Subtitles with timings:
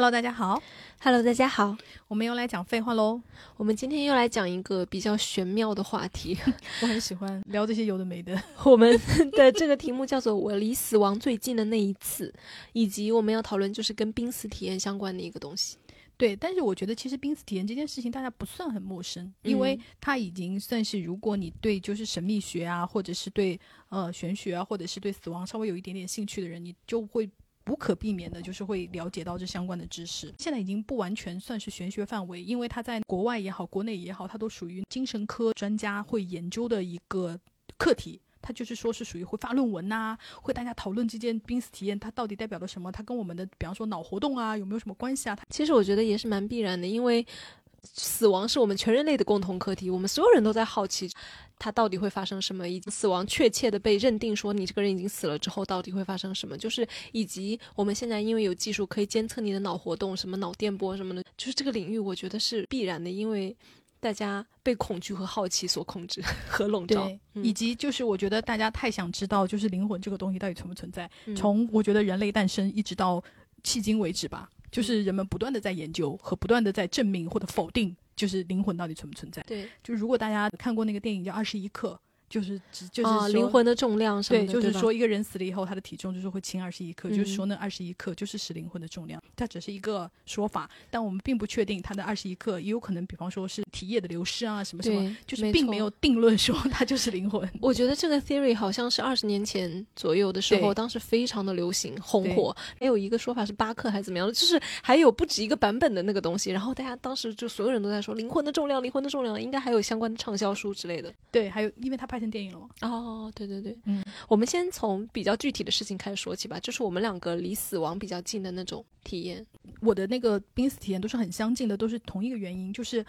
[0.00, 0.62] Hello，大家好。
[1.00, 1.76] Hello，大家好，
[2.08, 3.20] 我们又来讲废话喽。
[3.58, 6.34] 我们今天又来讲一个比较玄妙的话题。
[6.80, 8.42] 我很喜欢聊这些有的没的。
[8.64, 8.98] 我们
[9.32, 12.32] 的这个题目叫做“我离死亡最近的那一次”，
[12.72, 15.76] 以及我们要讨论就是跟濒死体验相关的一个东西。
[16.16, 23.60] 对，但是我觉得其实濒死体验这件事情大家不算很陌生，因为嗯它已经算是如果你对就是神秘学啊，或者是对
[23.90, 27.28] 呃玄学啊，或者是对死亡稍微有一点点兴趣的人，你就会。
[27.66, 30.34] 无可避免的，就是会了解到这相关的知识。
[30.38, 37.38] 现在已经不完全算是玄学范围，因为它在国外也好，国内也好，它都属于精神科专家会研究的一个
[37.76, 38.20] 课题。
[38.42, 45.36] 它就是说是属于会发论文呐、会大家讨论这件濒死体验它到底代表了什么，它跟我们的比方说脑活动啊有没有什么关系啊？
[45.36, 47.24] 它其实我觉得也是蛮必然的，因为
[47.82, 51.06] 死亡是我们全人类的共同课题，我们所有人都在好奇
[51.60, 63.54] 它到底会发生什么，以及死亡确切的被认定说你这个人已经死了之后到底会发生什么，就是以及我们现在因为有技术可以监测你的脑活动，什么脑电波什么的，就是这个领域我觉得是必然的，因为
[64.00, 71.08] 大家被恐惧和好奇所控制 和笼罩，，嗯以及就是我觉得大家太想知道，就是灵魂这个东西到底存不存在。
[71.26, 73.22] 嗯从我觉得人类诞生一直到
[73.62, 79.42] 迄今为止吧，就是人们不断的在研究和不断的在证明或者否定，就是灵魂到底存不存在。
[79.44, 81.98] 对就如果大家看过那个电影叫《二十一克》，
[82.30, 95.90] 就是只就是灵魂的重量什么对，就是说一个人死了以后，他的体重就是会轻二十一克，嗯就是说那二十一克就是使灵魂的重量，它只是一个说法，但我们并不确定它的二十一克，也有可能，比方说是体液的流失啊，什么什么，就是并没有。
[96.00, 97.46] 定论说它就是灵魂。
[97.60, 102.56] 我觉得这个 theory 好像是二十年前左右的时候，当时非常的流行红火。
[102.78, 106.52] 还有一个说法是巴克还是怎么样的，就是还有不止一个版本的那个东西。
[106.52, 111.12] 然后大家当时就所有人都在说灵魂的重量，灵魂的重量，应该还有相关的畅销书之类的。
[111.32, 112.68] 对，还有因为他拍成电影了吗。
[112.82, 119.44] 哦，对对对，嗯，我们先从比较具体的事情开始说起吧，就是我们两个离死亡比较近的那种体验。
[119.80, 123.04] 我的那个濒死体验都是很相近的，都是同一个原因，就是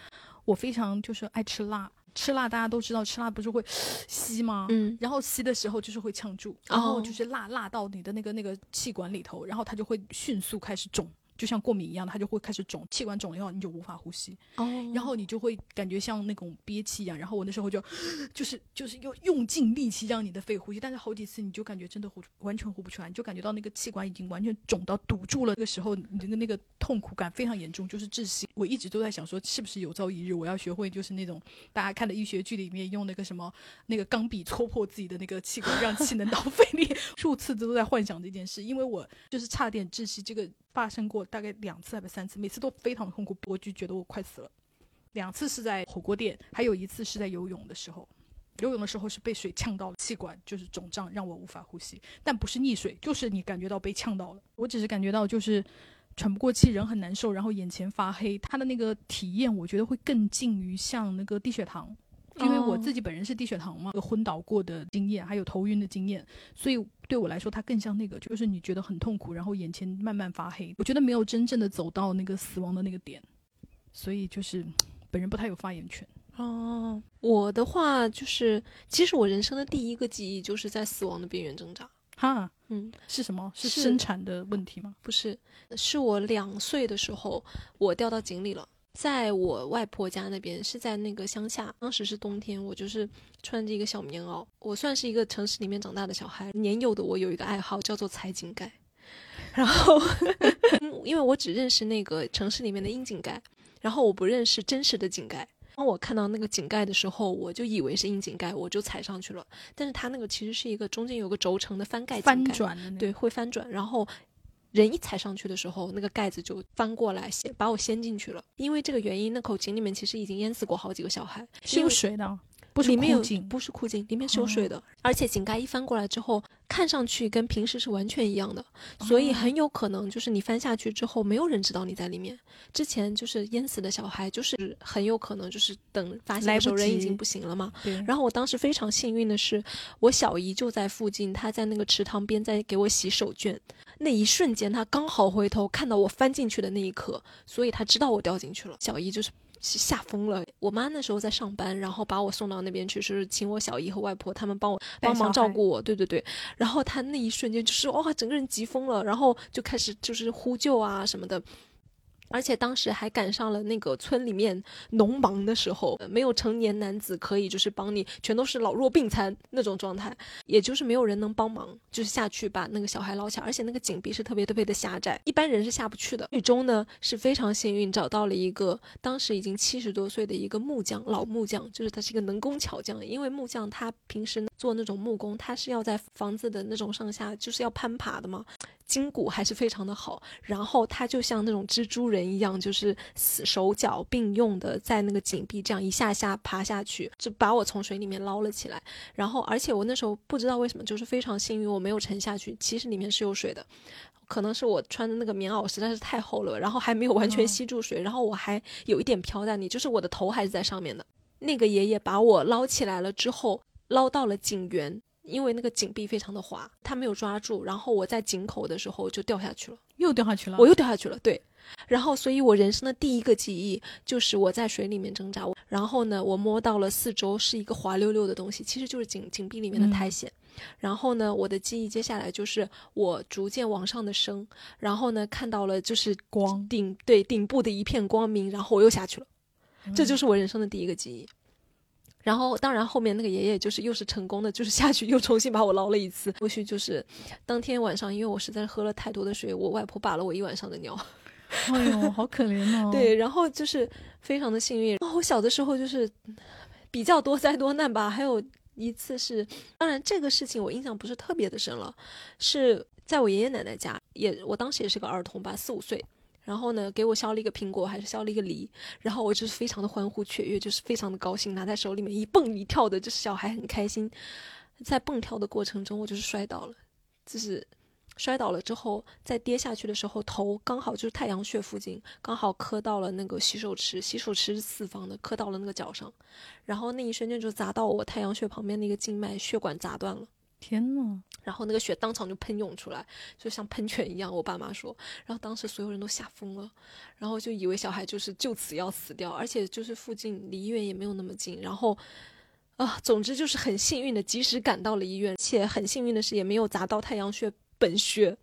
[0.46, 3.64] 我非常就是爱吃辣，吃辣大家都知道，吃辣不是会
[4.08, 4.68] 吸吗？
[4.70, 11.10] 嗯，然后吸的时候就是会呛住，然后就是辣辣到你的那个那个气管里头，然后它就会迅速开始肿，
[11.42, 14.64] 就像过敏一样，它就会开始肿，气管肿了以后你就无法呼吸，哦，
[14.94, 17.84] 然后你就会感觉像那种憋气一样，然后我那时候就
[18.32, 28.48] 就是就是用用尽力气让你的肺呼吸，但是好几次你就感觉真的呼完全呼不出来，你就感觉到那个气管已经完全肿到堵住了，那个时候你的那个痛苦感非常严重，就是窒息。
[28.54, 31.42] 我一直都在想说，是不是有朝一日我要学会就是那种
[31.74, 33.52] 大家看的医学剧里面用那个什么
[33.88, 44.52] 那个钢笔戳破自己的那个气管，让气能到 肺里，数次都在幻想这件事，因为我就是差点窒息，这个发生过大概两次还是三次，每次都非常的痛苦，我就觉得我快死了。
[45.14, 48.08] 两次是在火锅店，还有一次是在游泳的时候。
[48.60, 52.00] 游泳的时候是被水呛到了，气管就是肿胀，让我无法呼吸。
[52.24, 54.42] 但不是溺水，就是你感觉到被呛到了。
[54.56, 55.64] 我只是感觉到就是
[56.16, 58.38] 喘不过气，人很难受，然后眼前发黑。
[58.38, 61.96] 他的那个体验，我觉得会更近于像那个低血糖，
[62.40, 66.26] 因为我自己本人是低血糖嘛，有昏倒过的经验，还有头晕的经验，
[66.56, 70.74] 所以对我来说，它更像那个，就是你觉得很痛苦，然后眼前慢慢发黑。
[70.78, 73.22] 我觉得没有真正的走到那个死亡的那个点，
[73.92, 74.66] 所以就是
[75.10, 76.08] 本人不太有发言权。
[76.38, 81.88] 哦，我的话就是，其实我人生的第一个记忆就是在死亡的边缘挣扎。
[82.16, 83.52] 哈，嗯，是什么？
[83.54, 84.96] 是是生产的问题吗？
[85.02, 85.38] 不是，
[85.76, 87.44] 是我两岁的时候，
[87.78, 88.68] 我掉到井里了。
[88.94, 93.08] 在我外婆家那边，是在那个乡下，当时是冬天，我就是
[93.42, 94.46] 穿着一个小棉袄。
[94.60, 98.72] 我算是一个城市里面长大的小孩，年幼的我有一个爱好叫做踩井盖，
[99.54, 100.00] 然后
[101.06, 103.42] 因为我只认识那个城市里面的窨井盖，
[103.80, 105.48] 然后我不认识真实的井盖。
[105.74, 109.48] 当我看到那个井盖的时候，我就以为是窨井盖，我就踩上去了。
[109.74, 114.06] 但是它那个其实是一个中间有个轴承的翻盖井翻盖，转的那个对，会翻转，然后
[114.72, 118.44] 人一踩上去的时候，那个盖子就翻过来，先把我掀进去了。
[118.56, 122.40] 因为这个原因，那口井里面其实已经淹死过好几个小孩，是有水的，
[122.74, 123.48] 不是里面有枯井。
[123.50, 128.64] 不是枯井，里面是有水哦的，而且井盖一翻过来之后，看上去跟平时是完全一样的，
[129.02, 132.38] 所以哦很有可能就是你翻下去之后，没有人知道你在里面。
[132.74, 137.72] 之前就是淹死的小孩，就是很有可能就是等发现的时候人已经不行了嘛。
[138.06, 139.62] 然后我当时非常幸运的是，
[140.00, 143.58] 我小姨就在附近，她在那个池塘边在给我洗手绢。
[144.00, 148.76] 那一瞬间，她刚好回头看到我翻进去的那一刻，所以她知道我掉进去了。
[148.80, 149.30] 小姨就是
[149.62, 150.44] 吓疯了。
[150.60, 155.82] 我妈那时候在上班，然后把我送到那边去，是请我小姨和外婆他们帮我帮忙照顾我。
[155.82, 156.24] 对对对。
[156.58, 161.42] 然后她那一瞬间就是哇，整个人急疯了，然后就开始就是呼救啊什么的。
[162.32, 176.28] 而且当时还赶上了那个村里面农忙的时候，没有成年男子可以就是帮你，全都是老弱病残那种状态，也就是没有人能帮忙，就是下去把那个小孩捞起来，而且那个井壁是特别特别的狭窄，一般人是下不去的。
[176.32, 188.46] 最终呢是非常幸运找到了一个当时已经七十多岁的一个木匠，老木匠，就是他是一个能工巧匠，因为木匠他平时呢做那种木工，他是要在房子的那种上下就是要攀爬的嘛。
[188.86, 198.80] 筋骨还是非常的好，然后他就像那种蜘蛛人一样，就是手脚并用的在那个井壁这样一下下爬下去，就把我从水里面捞了起来。
[199.16, 202.56] 然后，而且我那时候不知道为什么，就是非常幸运，我没有沉下去。
[202.60, 203.66] 其实里面是有水的，
[204.28, 211.06] 可能是我穿的那个棉袄实在是太厚了，然后还没有完全吸住水，然后我还有一点飘在里，就是我的头还是在上面的。
[211.40, 213.62] 那个爷爷把我捞起来了之后，
[213.92, 215.02] 捞到了井缘。
[215.24, 221.40] 因为那个井壁非常的滑，他没有抓住，然后我在井口的时候就掉下去了，又掉下去了，我又掉下去了，对，
[221.88, 230.30] 然后所以我人生的第一个记忆就是我在水里面挣扎，然后呢，我摸到了四周是一个滑溜溜的东西，其实就是井井壁里面的苔藓，
[230.80, 234.46] 然后呢，我的记忆接下来就是我逐渐往上的升，
[234.80, 236.68] 然后呢，看到了就是光。
[236.68, 239.28] 顶对顶部的一片光明，然后我又下去了，
[239.96, 241.30] 这就是我人生的第一个记忆。
[242.24, 246.34] 然后，当然后面那个爷爷就是又是成功的，就是下去又重新把我捞了一次。
[246.40, 247.06] 后续就是
[247.46, 250.98] 当天晚上，因为我实在是喝了太多的水，我外婆把了我一晚上的尿。
[251.68, 252.90] 哎呦，好可怜哦。
[252.94, 253.90] 对，然后就是
[254.22, 254.96] 非常的幸运。
[254.98, 256.10] 哦，我小的时候就是
[256.90, 258.10] 比较多灾多难吧。
[258.10, 258.42] 还有
[258.76, 259.46] 一次是，
[259.78, 261.94] 当然这个事情我印象不是特别的深了，
[262.40, 266.04] 是在我爷爷奶奶家，也我当时也是个儿童吧，四五岁。
[266.44, 274.10] 然后呢，给我削了一个苹果，还是削了一个梨，然后我就是非常的欢呼雀跃，就是非常的高兴，拿在手里面一蹦一跳的，就是小孩很开心。
[274.84, 276.74] 在蹦跳的过程中，我就是摔倒了，
[277.26, 277.66] 就是
[278.18, 286.12] 摔倒了之后，在跌下去的时候，头刚好就是太阳穴附近，刚好磕到了那个洗手池，洗手池是四方的，磕到了那个脚上，
[286.66, 290.28] 然后那一瞬间就砸到我太阳穴旁边那个静脉，血管砸断了。
[290.60, 291.22] 天呐！
[291.44, 293.06] 然后那个血当场就喷涌出来，
[293.38, 294.34] 就像喷泉一样。
[294.34, 294.96] 我爸妈说，
[295.26, 296.72] 然后当时所有人都吓疯了，
[297.18, 301.60] 然后就以为小孩就是就此要死掉，而且就是附近离医院也没有那么近。
[301.62, 301.98] 然后，
[302.78, 308.38] 啊，总之就是很幸运的及时赶到了医院，且很幸运的是也没有砸到太阳穴本穴。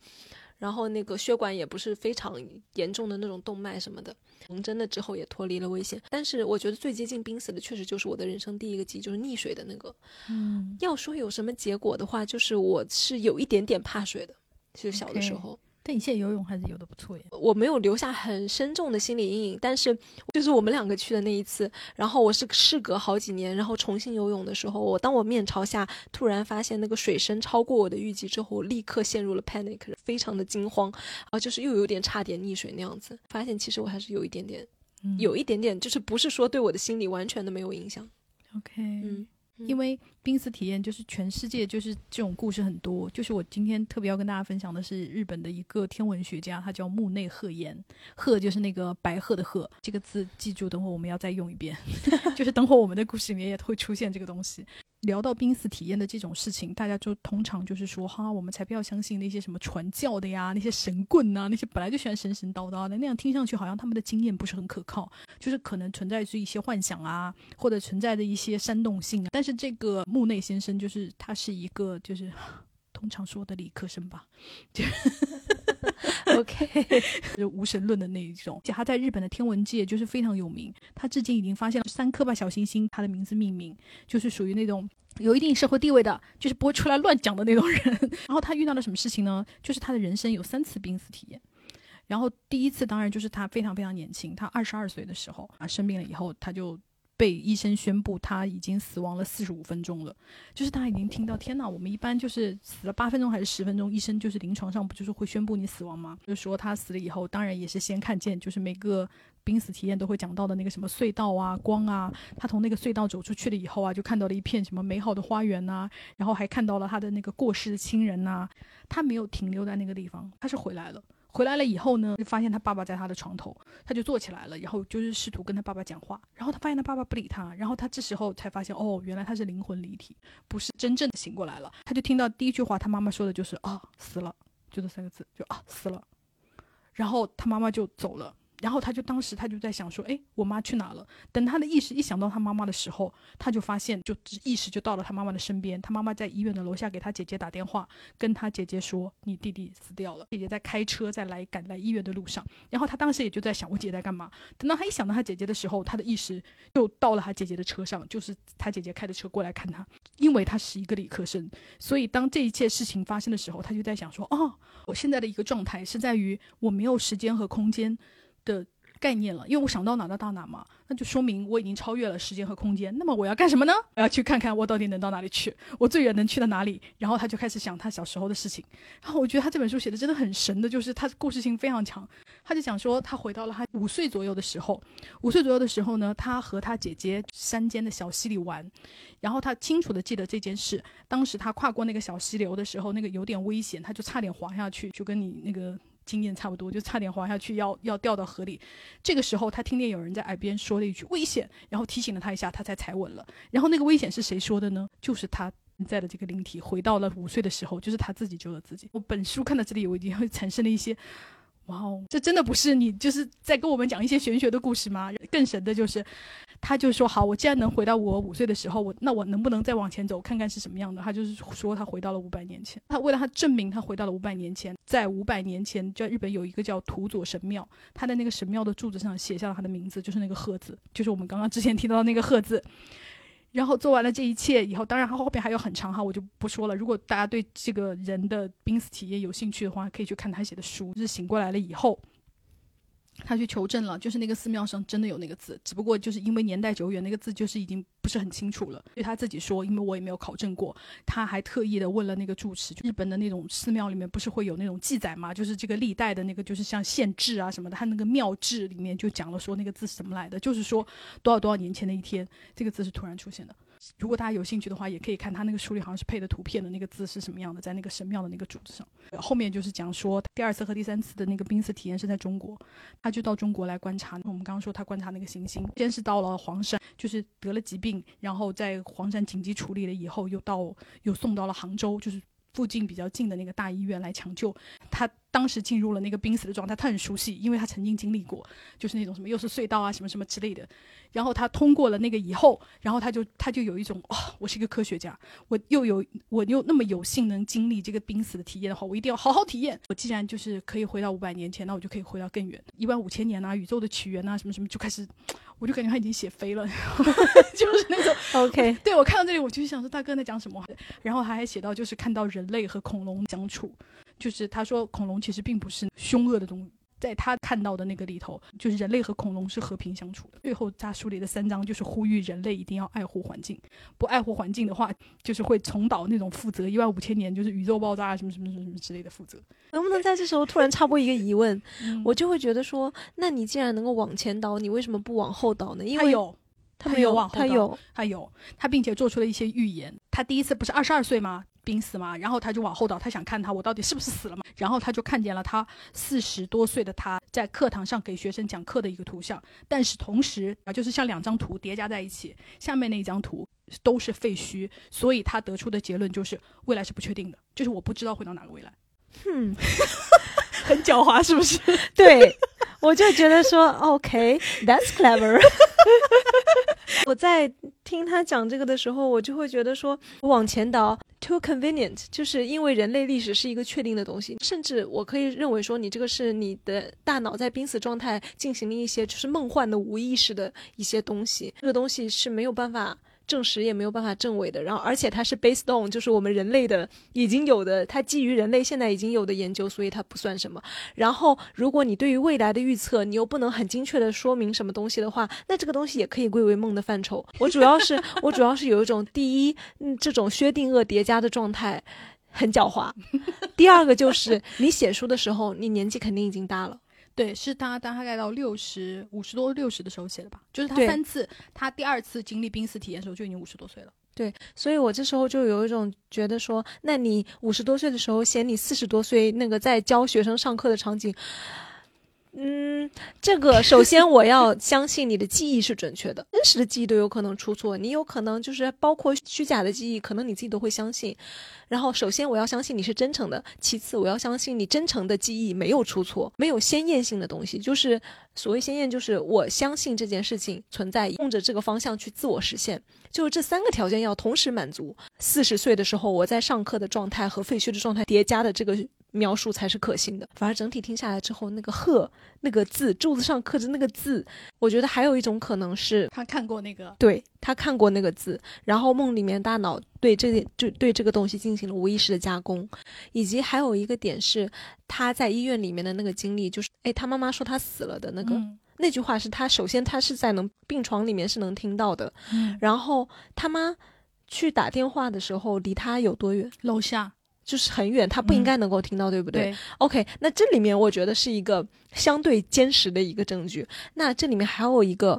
[0.59, 2.35] 然后那个血管也不是非常
[2.75, 4.15] 严重的那种动脉什么的，
[4.47, 6.01] 缝针了之后也脱离了危险。
[6.11, 9.95] 但是我觉得最接近濒死的，确实就是我的人生第一个记忆，就是溺水的那个。
[10.29, 14.35] 嗯，要说有什么结果的话，就是我是有一点点怕水的，
[14.75, 15.59] 就小的时候。
[15.89, 17.25] 但你现在游泳还是游的不错耶。
[17.31, 19.97] 我没有留下很深重的心理阴影，但是
[20.35, 30.93] 就是我们两个去的那一次，然后我是事隔好几年，然后重新游泳的时候，我当我面朝下突然发现那个水深超过我的预计之后，我立刻陷入了 panic，非常的惊慌，
[31.31, 33.19] 啊，就是又有点差点溺水那样子。
[33.31, 34.69] 发现其实我还是有一点点，
[35.19, 38.07] 有一点点，就是不是说对我的心理完全的没有影响。
[38.55, 39.27] OK，嗯。
[39.67, 47.77] 因为濒死体验就是全世界就是这种故事很多，就是我今天特别要跟大家分享的是日本的一个天文学家，他叫木内鹤彦，
[48.17, 51.77] 鹤就是那个白鹤的鹤，这个字记住，等会我们要再用一遍，
[52.37, 54.65] 就是等会我们的故事里面也会出现这个东西。
[55.03, 69.29] 聊到濒死体验的这种事情，大家就通常就是说，哈，我们才不要相信那些什么传教的呀，那些神棍呐，那些本来就喜欢神神叨叨的，那样听上去好像他们的经验不是很可靠，就是可能存在着一些幻想啊，或者存在着一些煽动性啊。
[69.31, 72.33] 但是这个木内先生，就是他是一个，就是
[72.93, 74.27] 通常说的理科生吧，
[74.73, 74.85] 就。
[76.39, 76.67] OK，
[77.37, 80.73] 就无神论的那一种，且他在日本的天文界就是非常有名。
[80.95, 84.89] 他至今已经发现了三颗吧小行星，他的名字命名，就是属于那种
[85.19, 87.83] 有一定社会地位的，就是不会出来乱讲的那种人。
[88.29, 89.45] 然后他遇到了什么事情呢？
[89.63, 91.41] 就是他的人生有三次濒死体验。
[92.07, 96.79] 然后第一次当然就是他非常非常年轻，他二十二岁的时候啊生病了以后，他就。
[97.19, 100.17] 被医生宣布他已经死亡了四十五分钟了，
[100.55, 106.17] 就是他已经听到天哪，我们一般就是死了八分钟还是十分钟，医生就是临床上不就是会宣布你死亡吗？
[106.25, 109.09] 就是说他死了以后，当然也是先看见，就是每个
[109.43, 118.49] 濒死体验都会讲到的那个什么隧道啊、光啊，他从那个隧道走出去了以后啊，就看到了一片什么美好的花园呐，然后还看到了他的那个过世的亲人呐，
[118.89, 121.03] 他没有停留在那个地方，他是回来了。
[121.33, 130.17] 回来了以后呢，就发现他爸爸在他的床头，他就坐起来了，然后就是试图跟他爸爸讲话，然后他发现他爸爸不理他，然后他这时候才发现，哦，原来他是灵魂离体，
[130.49, 131.71] 不是真正的醒过来了。
[131.85, 134.35] 他就听到第一句话，他妈妈说的就是啊死了，
[134.71, 136.03] 就这三个字，就啊死了。
[136.95, 141.07] 然后他妈妈就走了，然后他就当时他就在想说，哎，我妈去哪了？
[141.31, 145.81] 等他的意识一想到他妈妈的时候，他就发现，就意识就到了他妈妈的身边。
[145.81, 150.27] 他妈妈在医院的楼下给他姐姐打电话，跟他姐姐说，你弟弟死掉了。
[150.31, 152.45] 姐姐在开车在来赶来医院的路上。
[152.71, 154.31] 然后他当时也就在想，我姐姐在干嘛？
[154.57, 156.43] 等到他一想到他姐姐的时候，他的意识
[156.75, 159.87] 就到了他姐姐的车上，就是他姐姐开的车过来看他。
[160.17, 161.49] 因为他是一个理科生，
[161.79, 164.53] 所以当这一切事情发生的时候，他就在想说，哦，
[164.87, 167.97] 我现在的一个状态是在于我没有时间和空间。
[168.49, 168.65] 的
[168.99, 172.97] 概念了，因为我想到哪到哪嘛，那就说明我已经超越了时间和空间。
[172.99, 173.73] 那么我要干什么呢？
[173.95, 176.81] 我要去看看我到底能到哪里去，我最远能去到哪里。
[176.99, 178.65] 然后他就开始想他小时候的事情。
[179.01, 182.09] 然后我觉得他这本书写的真的很神的，就是他故事性非常强。
[182.43, 184.83] 他就讲说他回到了他五岁左右的时候，
[185.21, 188.69] 五岁左右的时候呢，他和他姐姐山间的小溪里玩，
[189.21, 190.83] 然后他清楚的记得这件事。
[191.07, 195.79] 当时他跨过那个小溪流的时候，那个有点危险，他就差点滑下去，就跟你那个。
[196.09, 198.59] 经验差不多，就差点滑下去，要要掉到河里。
[199.03, 203.27] 这个时候，他听见有人在耳边说了一句“危险”，然后提醒了他一下，他才踩稳了。
[203.51, 204.89] 然后那个危险是谁说的呢？
[205.03, 205.53] 就是他
[205.87, 208.89] 在的这个灵体回到了五岁的时候，就是他自己救了自己。
[208.91, 210.97] 我本书看到这里，我已经会产生了一些。
[211.69, 215.11] 哇哦，这真的不是你就是在跟我们讲一些玄学的故事吗？
[215.31, 216.05] 更神的就是，
[216.61, 221.03] 他就说好，我既然能回到我五岁的时候，我那我能不能再往前走，看看是什么样的？
[221.03, 222.83] 他就是说他回到了五百年前。
[222.89, 232.63] 他为了他证明他回到了五百年前，在五百年前，在日本有一个叫土佐神庙，他的那个神庙的柱子上写下了他的名字，就是那个鹤字，就是我们刚刚之前提到的那个鹤字。
[233.59, 236.77] 然后做完了这一切以后，当然他后边还有很长哈，我就不说了。
[236.77, 240.93] 如果大家对这个人的濒死体验有兴趣的话，可以去看他写的书。
[240.95, 242.01] 就是醒过来了以后。
[243.25, 248.83] 他去求证了，就是那个寺庙上真的有那个字，只不过就是因为年代久远，那个字就是已经不是很清楚了。
[248.95, 255.35] 对他自己说，因为我也没有考证过，他还特意的问了那个住持，日本的那种寺庙里面不是会有那种记载吗？
[255.35, 260.87] 就是这个历代的那个，就是像县志啊什么的，他那个庙志里面就讲了说那个字是怎么来的，就是说
[261.23, 263.55] 多少多少年前的一天，这个字是突然出现的。
[263.99, 268.87] 如果大家有兴趣的话，也可以看他那个书里好像是配的图片的那个字是什么样的，在那个神庙的那个柱子上。
[269.19, 272.59] 后面就是讲说第二次和第三次的那个濒死体验是在中国，
[273.03, 274.21] 他就到中国来观察。
[274.25, 282.21] 我们刚刚说他观察那个行星，先是到了黄山，就是得了疾病，然后在黄山紧急处理了以后，又到又送到了杭州，就是。
[282.55, 284.55] 附近比较近的那个大医院来抢救，
[284.91, 288.45] 他当时进入了那个濒死的状态，他很熟悉，因为他曾经经历过，
[288.79, 290.69] 就是那种什么又是隧道啊什么什么之类的。
[291.13, 299.79] 然后他通过了那个以后，然后他就他就有一种啊，我是一个科学家，我又有我又那么有幸能经历这个濒死的体验的话，我一定要好好体验。
[299.89, 305.07] 我既然就是可以回到五百年前，那我就可以回到更远，一万五千年呐，宇宙的起源呐，什么什么就开始。
[305.59, 306.67] 我就感觉他已经写飞了，
[307.55, 308.73] 就是那种 OK。
[308.85, 310.65] 对我看到这里，我就想说大哥在讲什么？
[311.03, 313.73] 然后他还写到，就是看到人类和恐龙相处，
[314.19, 316.71] 就是他说恐龙其实并不是凶恶的东西。
[316.99, 320.39] 在他看到的那个里头，就是人类和恐龙是和平相处的。
[320.43, 323.59] 最后他书里的三章就是呼吁人类一定要爱护环境，
[323.97, 329.39] 不爱护环境的话，就是会重蹈那种负责一万五千年，就是宇宙爆炸什么什么什么什么之类的负责。
[329.73, 331.61] 能不能在这时候突然插播一个疑问？
[332.05, 335.85] 我就会觉得说，那你既然能够往前倒，你为什么不往后倒呢？
[335.85, 336.37] 因为他有，
[336.79, 339.95] 他没有往后倒，他有，他有，他并且做出了一些预言。
[340.11, 341.45] 他第一次不是二十二岁吗？
[341.69, 344.43] 濒死嘛，然后他就往后倒，他想看他我到底是不是死了嘛。
[344.57, 353.47] 然后他就看见了他四十多岁的他在课堂上给学生讲课的一个图像，但是同时啊，就是像两张图叠加在一起，下面那一张图
[353.83, 358.73] 都是废墟，所以他得出的结论就是未来是不确定的，就是我不知道会到哪个未来。
[359.25, 359.55] 哼，
[360.69, 361.59] 很狡猾是不是？
[361.97, 362.37] 对，
[362.81, 365.41] 我就觉得说，OK，that's clever。
[367.07, 367.51] 我在
[367.85, 382.97] 听他讲这个的时候，我就会觉得说，往前倒 too convenient，就是因为人类历史是一个确定的东西，甚至我可以认为说，你这个是你的大脑在濒死状态进行了一些就是梦幻的无意识的一些东西，这个东西是没有办法。
[383.29, 390.61] 证实也没有办法证伪的，然后而且它是 based on 就是我们人类的已经有的，它基于人类现在已经有的研究，所以它不算什么。
[390.97, 397.25] 然后如果你对于未来的预测，你又不能很精确的说明什么东西的话，那这个东西也可以归为梦的范畴。
[397.39, 401.83] 我主要是我主要是有一种第一，嗯，这种薛定谔叠加的状态
[402.31, 402.91] 很狡猾；
[403.55, 406.79] 第二个就是你写书的时候，你年纪肯定已经大了。
[407.19, 410.41] 对，是他大概到六十五十多六十的时候写的吧？
[410.53, 413.93] 就是他三次，他第二次经历濒死体验的时候就已经五十多岁了。
[414.15, 421.15] 对，所以我这时候就有一种觉得说，那你五十多岁的时候写你四十多岁那个在教学生上课的场景。
[422.41, 422.89] 嗯，
[423.21, 431.17] 这个首先我要相信你的记忆是准确的，真实的记忆都有可能出错，你有可能就是包括虚假的记忆，可能你自己都会相信。
[431.67, 437.59] 然后首先我要相信你是真诚的，其次我要相信你真诚的记忆没有出错，没有鲜艳性的东西。
[437.59, 438.01] 就是
[438.37, 442.81] 所谓鲜艳，就是我相信这件事情存在，用着这个方向去自我实现。
[443.11, 444.97] 就是这三个条件要同时满足。
[445.19, 448.79] 四十岁的时候我在上课的状态和废墟的状态叠加的这个。
[449.13, 450.29] 描述才是可信的。
[450.35, 452.11] 反而整体听下来之后，那个“鹤”
[452.43, 454.25] 那个字，柱子上刻着那个字，
[454.59, 462.69] 我觉得还有一种可能是他看过那个，对他看过那个字，然后梦里面大脑对这个就对这个东西进行了无意识的加工，
[463.13, 464.51] 以及还有一个点是
[464.87, 468.41] 他在医院里面的那个经历，就是哎，他妈妈说他死了的那个
[468.79, 472.13] 那句话是他首先他是在能病床里面是能听到的，
[472.61, 473.75] 然后他妈
[474.29, 476.51] 去打电话的时候离他有多远？
[476.63, 477.13] 楼下。
[477.49, 483.67] 就是很远，他不应该能够听到，对不对？OK，那这里面我觉得是一个相对坚实的一个证据。
[483.95, 485.19] 那这里面还有一个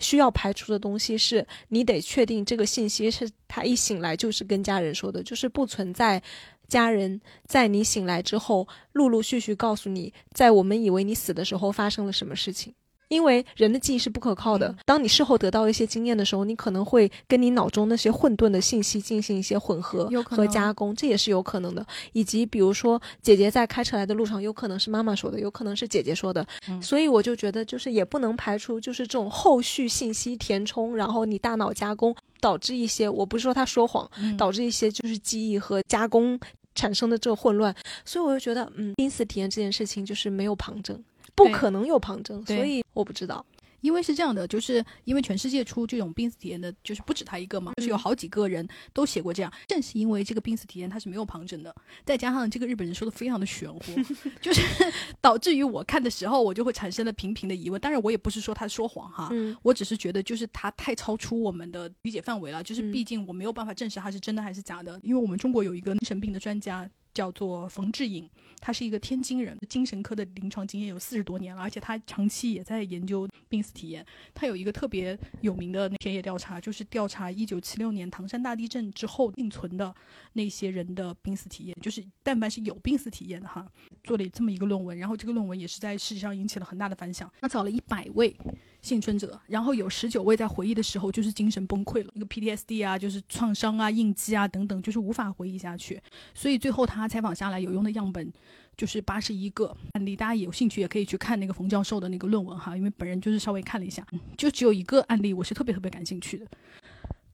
[0.00, 6.20] 需要排除的东西，是你得确定这个信息是他一醒来就是跟家人说的，就是不存在
[6.66, 12.74] 家人在你醒来之后陆陆续续告诉你，在我们以为你死的时候发生了什么事情。
[13.08, 14.74] 因为人的记忆是不可靠的。
[14.84, 21.84] 当你事后得到一些经验的时候，你可能会跟你脑中那些混沌的信息进行一些混合和加工，这也是有可能的。
[22.12, 26.46] 以及比如说，姐姐在开车来的路上，有可能是妈妈说的，有可能是姐姐说的。
[26.82, 36.38] 所以我就觉得，就是也不能排除，就是这种后续信息填充，然后你大脑加工，导致一些，我不是说他说谎，导致一些就是记忆和加工
[36.74, 37.74] 产生的这个混乱。
[38.04, 41.02] 所以我就觉得，嗯，濒死体验这件事情就是没有旁证。
[41.38, 43.44] 不可能有旁证，所以我不知道。
[43.80, 49.52] 因为是这样的，就是因为全世界出这种濒死体验的，就是不止他一个嘛，就是有好几个人都写过这样。
[49.68, 51.72] 正是因为这个濒死体验它是没有旁证的，
[52.04, 53.80] 再加上这个日本人说的非常的玄乎，
[54.42, 54.60] 就是
[55.22, 57.80] 导致于我看的时候，我就会产生了频频的疑问。
[57.80, 59.30] 当然，我也不是说他说谎哈，
[59.62, 62.60] 我只是觉得就是他太超出我们的理解范围了。
[62.60, 66.90] 就是毕竟我没有办法证实他是真的还是假的，因为我们中国有一个精神病的专家。
[67.18, 74.06] 叫做冯志颖，他是一个天津人，精神科的临床经验有四十多年了，而且他长期也在研究濒死体验。
[74.32, 79.92] 他有一个特别有名的田野调查，就是调查一九七六年唐山大地震之后幸存的
[80.34, 83.66] 那些人的濒死体验，就是但凡是有濒死体验的哈，
[84.04, 87.28] 做了这么一个论文，然后这个论文也是在世界上引起了很大的反响。
[87.40, 88.36] 他找了一百位。
[88.80, 96.00] 幸存者，然后有十九位在回忆的时候就是精神崩溃了，那个 PTSD 啊，就是创伤啊、应激啊等等，就是无法回忆下去。
[96.34, 98.32] 所以最后他采访下来有用的样本
[98.76, 104.06] 就是八十一个案例，大家有兴趣也可以去看那个冯教授的那个论文哈，因为本人就是稍微看了一下，
[104.36, 106.46] 就只有一个案例我是特别特别感兴趣的，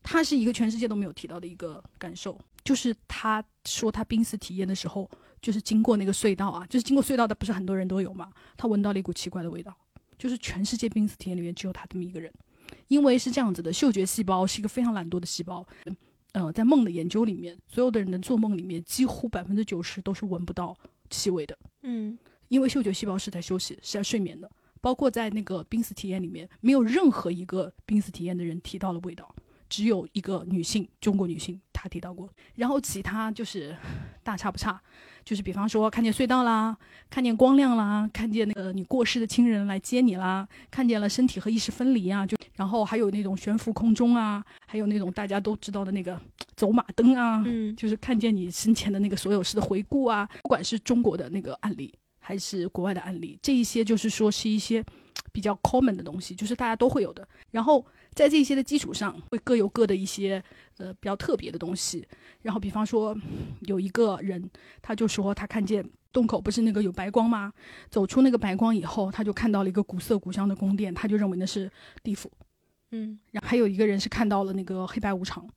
[0.02, 5.09] 他是一个全世界都没有提到的一个感受，就是他说他濒死体验的时候，
[5.42, 9.76] 就是经过那个隧道啊，就是经过隧道的不是很多人都有嘛，他闻到了一股奇怪的味道。
[10.24, 12.32] 就是全世界濒死体验里面只有他这么一个人，
[12.88, 15.62] 因为是这样子的，嗅觉细胞是一个非常懒惰的细胞。
[16.32, 20.74] 呃，在梦的研究里面，所有的人的做梦里面，几乎百分之九十都是闻不到
[21.10, 21.58] 气味的。
[21.82, 24.50] 嗯，因为嗅觉细胞是在休息，是在睡眠的。
[24.80, 29.34] 包括在那个濒死体验里面，没有任何一个濒死体验的人提到了味道，
[29.68, 32.29] 只有一个女性，中国女性她提到过。
[32.55, 33.77] 然后其他就是
[34.22, 34.81] 大差不差。
[35.24, 36.77] 就是比方说看见隧道啦，
[37.09, 46.20] 看见光亮啦，看见那个你过世的亲人来接你啦，看见了身体和意识分离啊，就然后还有那种悬浮空中啊，还有那种大家都知道的那个
[46.57, 54.85] 走马灯啊，嗯，就是看见你生前的那个所有事的回顾啊，不管是中国的那个案例还是国外的案例，这一些就是说是一些
[55.33, 57.83] 比较 common 的东西，就是大家都会有的，然后。
[58.14, 60.42] 在这些的基础上，会各有各的一些
[60.79, 62.07] 呃比较特别的东西。
[62.42, 63.16] 然后，比方说，
[63.62, 64.50] 有一个人，
[64.81, 67.53] 他就说他看见洞口不是那个有白光吗？
[67.90, 71.70] 走出那个白光以后，他就看到了一个古色古香的宫殿，他就认为那是
[72.03, 72.31] 地府。
[72.92, 75.48] 嗯，然后还有一个人是看到了那个黑白无常，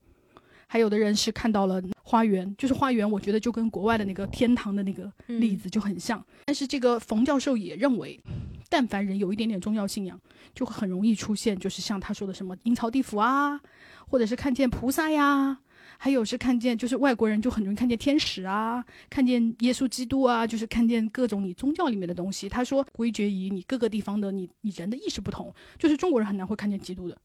[0.65, 6.25] 还有的人是看到了花园，就是花园，我觉得就跟国外的那个天堂的那个例子就很像。
[6.45, 8.19] 但是这个冯教授也认为。
[8.69, 10.19] 但凡人有一点点宗教信仰，
[10.53, 13.59] 就会很容易出现，就是像他说的什么阴曹地府啊，
[14.07, 15.59] 或者是看见菩萨呀，
[15.97, 22.49] 还有是看见，就是外国人就很容易看见天使啊，看见耶稣基督啊，就是看见各种你宗教里面的东西。
[22.49, 27.17] 他说归结于你各个地方的你你人的意识不同，就是中国人很难会看见基督的。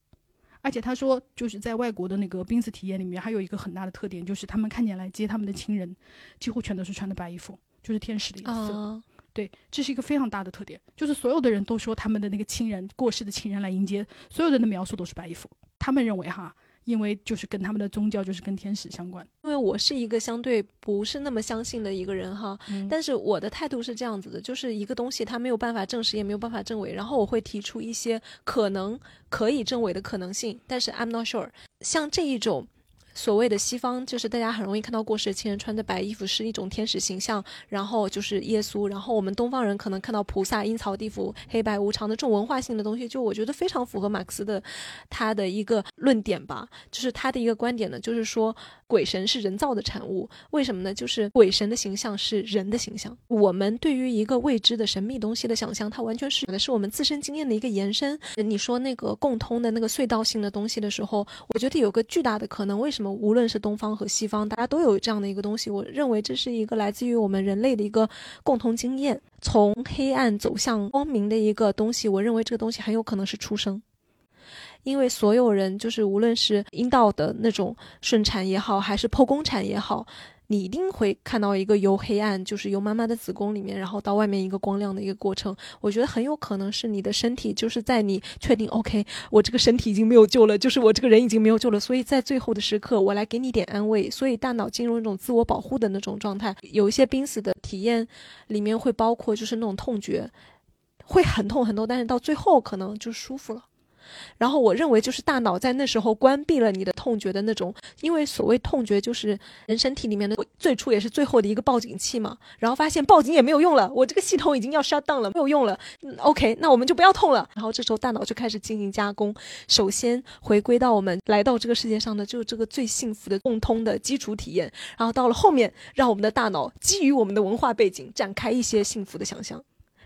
[0.61, 5.97] 而且他说就是在外国的那个濒死体验里面，还有一个很大的特点，就是他们看见来接他们的亲人，
[6.39, 9.03] 几乎全都是穿的白衣服，就是天使的颜色。
[9.33, 15.49] 对，这是一个非常大的特点，就是所有的人都说他们的那个亲人过世的亲人来迎接，所有人的描述都是白衣服。
[15.79, 19.27] 他们认为哈，因为就是跟他们的宗教就是跟天使相关。
[19.43, 31.49] 因为我是一个相对不是那么相信的一个人哈，嗯但是我的态度是这样子的，就是一个东西它没有办法证实，也没有办法证伪，然后我会提出一些可能可以证伪的可能性，但是 I'm not sure。
[31.81, 32.67] 像这一种。
[33.15, 44.63] 所谓的西方，就是大家很容易看到过世的亲人穿着白衣服是一种天使形象，然后就是耶稣，然后我们东方人可能看到菩萨、阴曹地府、黑白无常的这种文化性的东西，就我觉得非常符合马克思的
[45.11, 48.55] 他的一个论点吧，就是他的一个观点呢，就是说
[48.87, 50.93] 鬼神是人造的产物，为什么呢？
[50.95, 58.19] 就是鬼神的形象是人的形象，我们对于一个未知的神秘东西的想象，它完全是的是我们自身经验的一个延伸。
[58.37, 65.71] 你说那个共通的那个隧道性的东西的时候，我觉得有个巨大的可能，为什么无论是东方和西方，大家都有这样的一个东西？
[65.71, 68.07] 我认为这是一个来自于我们人类的一个
[68.43, 72.09] 共同经验，从黑暗走向光明的一个东西。
[72.09, 73.81] 我认为这个东西很有可能是出生。
[74.83, 80.05] 因为所有人就是无论是阴道的那种顺产也好，还是剖宫产也好，
[80.53, 85.57] 你一定会看到一个由黑暗，就是由妈妈的子宫里面，然后到外面一个光亮的一个过程。
[85.81, 94.11] 我觉得很有可能是你的身体，就是在你确定 OK，我这个身体已经没有救了，就是我这个人已经没有救了，所以在最后的时刻，我来给你点安慰。
[94.11, 96.55] 所以大脑进入一种自我保护的那种状态。
[96.61, 98.07] 有一些濒死的体验
[98.49, 100.31] 里面会包括就是那种痛觉，
[101.07, 103.65] 会很痛很痛，但是到最后可能就舒服了。
[104.39, 112.37] 然后我认为就是大脑在那时候关闭了你的痛觉的那种，因为所谓痛觉就是人身体里面的最初也是最后的一个报警器嘛。
[112.59, 115.79] 然后发现报警也没有用了，我这个系统已经要 shut down 了，没有用了。
[116.19, 117.49] ，OK，那我们就不要痛了。
[117.55, 119.35] 然后这时候大脑就开始进行加工，
[119.69, 124.73] 首先回归到我们来到这个世界上的就是这个最幸福的共通的基础体验。
[124.99, 129.63] 然后到了后面，让我们的大脑基于我们的文化背景展开一些幸福的想象。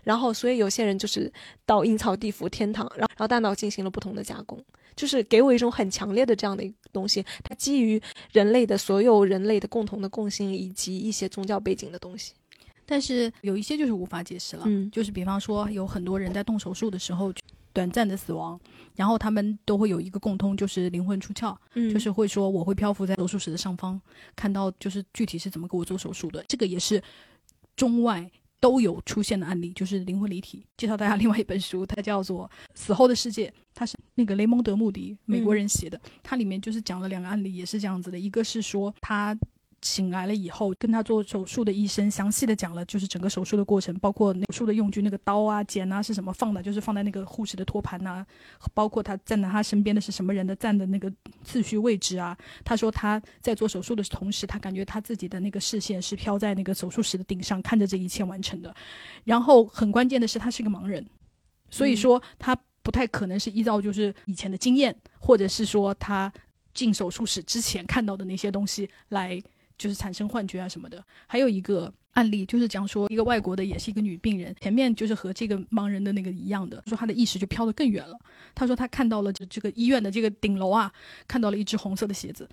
[0.07, 1.29] 然后，所以有些人就是
[1.65, 4.57] 到阴曹地府、天堂，然后然后大脑进行了不同的加工，
[4.95, 12.31] 就是给我一种很强烈的这样的一个东西，它基于人类的所有人类的共同的共性以及一些宗教背景的东西。
[12.85, 17.33] 但是有一些就是无法解释了，嗯就是比方说有很多人在动手术的时候
[17.73, 18.57] 短暂的死亡，
[18.95, 23.99] 然后他们都会有一个共通，就是灵魂出窍，嗯就是会说我会漂浮在手术室的上方，
[24.37, 27.03] 看到就是具体是怎么给我做手术的，这个也是
[27.75, 28.31] 中外。
[28.59, 30.65] 都有出现的案例，就是灵魂离体。
[30.77, 35.99] 介绍大家另外一本书，它叫做《死后的世界》，它是那个雷蒙德·穆迪美国人写的。
[36.23, 38.19] 它里面就是讲了两个案例，也是这样子的。
[38.19, 39.37] 一个是说他
[39.83, 48.25] 醒来了以后，跟他做手术的医生详细的讲了，就是整个手术的过程，包括手术的用具，那个刀啊、剪啊是什么放的，就是放在那个护士的托盘呐、
[48.73, 51.11] 包括他站在他身边的是什么人的站的那个
[51.43, 52.35] 次序位置啊。
[52.65, 58.75] 他说他在做手术的同时，他感觉他自己的那个视线是飘在那个手术室的顶上，看着这一切完成的。
[59.25, 61.05] 然后很关键的是，他是个盲人，
[61.69, 66.33] 所以说他不太可能是依照就是以前的经验，或者是说他
[66.73, 69.39] 进手术室之前看到的那些东西来。
[69.77, 71.03] 就是产生幻觉啊什么的。
[71.27, 78.17] 还有一个案例，就是讲说一个外国的，也是一个女病人，前面就是和这个盲人的那个一样的，说她的意识就飘得更远了。
[78.55, 80.91] 她说她看到了这这个医院的这个顶楼啊，
[81.27, 82.49] 看到了一只红色的鞋子，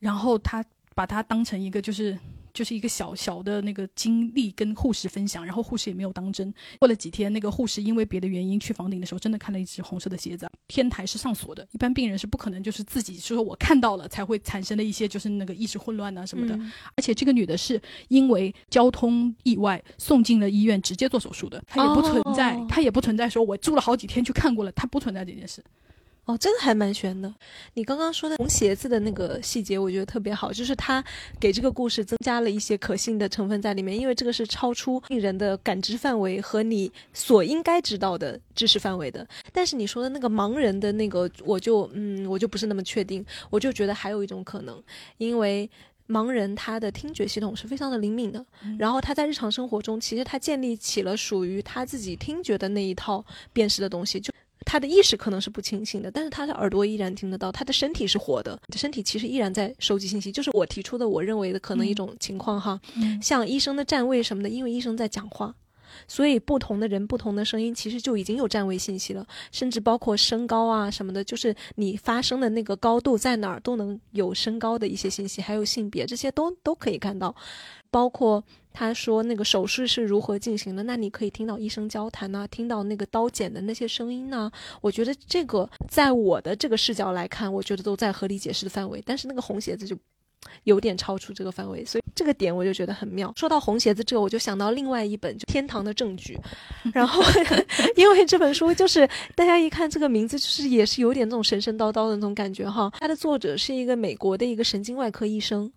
[0.00, 2.18] 然后她把它当成一个就是。
[2.56, 6.52] 就是一个小小的那个经历跟护士分享，然后护士也没有当真。
[6.78, 10.48] 过了几天，那个护士因为别的原因去房顶的时候，真的看了一只红色的鞋子。
[10.66, 16.56] 天台是上锁的，一般病人是不可能就是自己说我看到了才会产生的一些就是那个意识混乱啊什么的。
[16.56, 25.62] 嗯而且这个女的是因为交通意外送进了医院，直接做手术的，她也不存在，哦她也不存在说我住了好几天去看过了，她不存在这件事。
[26.26, 27.32] 哦，这个还蛮悬的。
[27.74, 31.02] 你刚刚说的红鞋子的那个细节，我觉得特别好，就是他
[31.38, 39.26] 给这个故事增加了一些可信的成分在里面，因为这个是超出病人的感知范围和你所应该知道的知识范围的。
[39.52, 44.82] 但是你说的那个盲人的那个，我就嗯，我就不是那么确定，我就觉得还有一种可能，
[45.18, 45.70] 因为。
[46.08, 54.32] 盲人他的听觉系统是非常的灵敏的，嗯然后他在日常生活中，其实他建立起了属于他自己听觉的那一套辨识的东西，就
[54.66, 60.30] 他的意识可能是不清醒的，但是他的耳朵依然听得到，他的身体是活的，身体其实依然在收集信息。
[60.30, 65.54] 就是我提出的，我认为的可能一种情况哈，嗯像医生的站位什么的，因为医生在讲话。
[66.08, 77.34] 所以不同的人、不同的声音，其实就已经有站位信息了，甚至包括身高啊什么的，就是你发声的那个高度在哪儿，都能有身高的一些信息，还有性别，这些都都可以看到。
[77.88, 78.42] 包括
[78.74, 84.50] 他说那个手术是如何进行的，那你可以听到医生交谈呐、听到那个刀剪的那些声音呐、
[84.82, 89.02] 我觉得这个在我的这个视角来看，我觉得都在合理解释的范围。
[89.06, 89.96] 但是那个红鞋子就
[90.64, 93.32] 有点超出这个范围，所以这个点我就觉得很妙。
[93.36, 96.36] 说到红鞋子这个，我就想到另外一本就《天堂的证据》，
[96.94, 97.22] 然后
[97.96, 102.92] 因为这本书就是大家一看这个名字，就是也是有点那种神神叨叨的那种感觉哈。
[102.98, 105.70] 它的作者是一个美国的一个神经外科医生，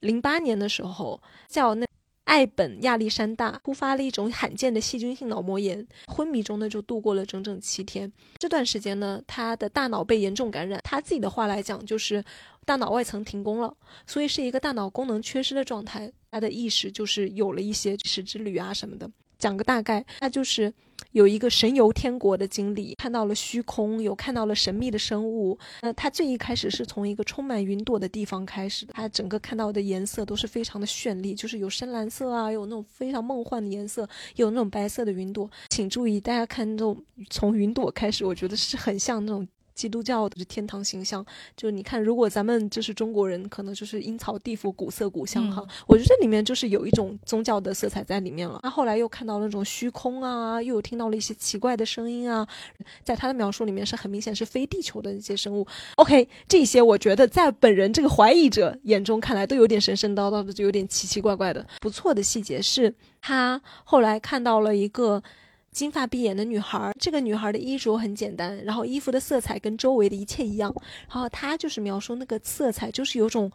[0.00, 1.89] 零八年的时候叫那。
[2.24, 8.10] 艾本亚历山大突发了一种罕见的细菌性脑膜炎，昏迷中呢就度过了整整七天。
[8.38, 10.80] 这段时间呢，他的大脑被严重感染。
[10.84, 12.22] 他自己的话来讲，就是
[12.64, 13.74] 大脑外层停工了，
[14.06, 16.10] 所以是一个大脑功能缺失的状态。
[16.30, 19.10] 他的意识就是有了一些失之旅啊什么的。
[19.38, 20.72] 讲个大概，那就是
[21.12, 25.58] 有一个神游天国的经历，看到了虚空，有看到了神秘的生物。
[25.82, 35.50] 那他最一开始是从一个充满云朵的地方开始的，他整个看到的颜色都是非常的绚丽，就是有深蓝色啊，有那种非常梦幻的颜色，有那种白色的云朵。
[35.68, 36.96] 请注意，大家看这种
[37.28, 39.46] 从云朵开始，我觉得是很像那种。
[39.74, 41.24] 基督教的天堂形象，
[41.56, 45.66] 就是你看，如果咱们就是中国人，可能就是阴曹地府、古色古香哈。
[45.86, 48.60] 我觉得这里面就是有一种宗教的色彩在里面了。
[48.62, 52.46] 他后来又看到那种虚空啊，又有听到了一些奇怪的声音啊，
[53.02, 55.66] 在他的描述里面是很明显是非地球的一些生物。
[55.96, 61.66] OK，这些我觉得在本人这个怀疑者眼中看来都有点神神叨叨的，就有点奇奇怪怪的。
[61.80, 65.22] 不错的细节是他后来看到了一个。
[65.72, 70.74] 金发碧眼的女孩，这个女孩的衣着很简单，然后衣服的色彩跟周围的一切一样，
[71.08, 73.50] 然后她就是描述那个色彩，就是有种。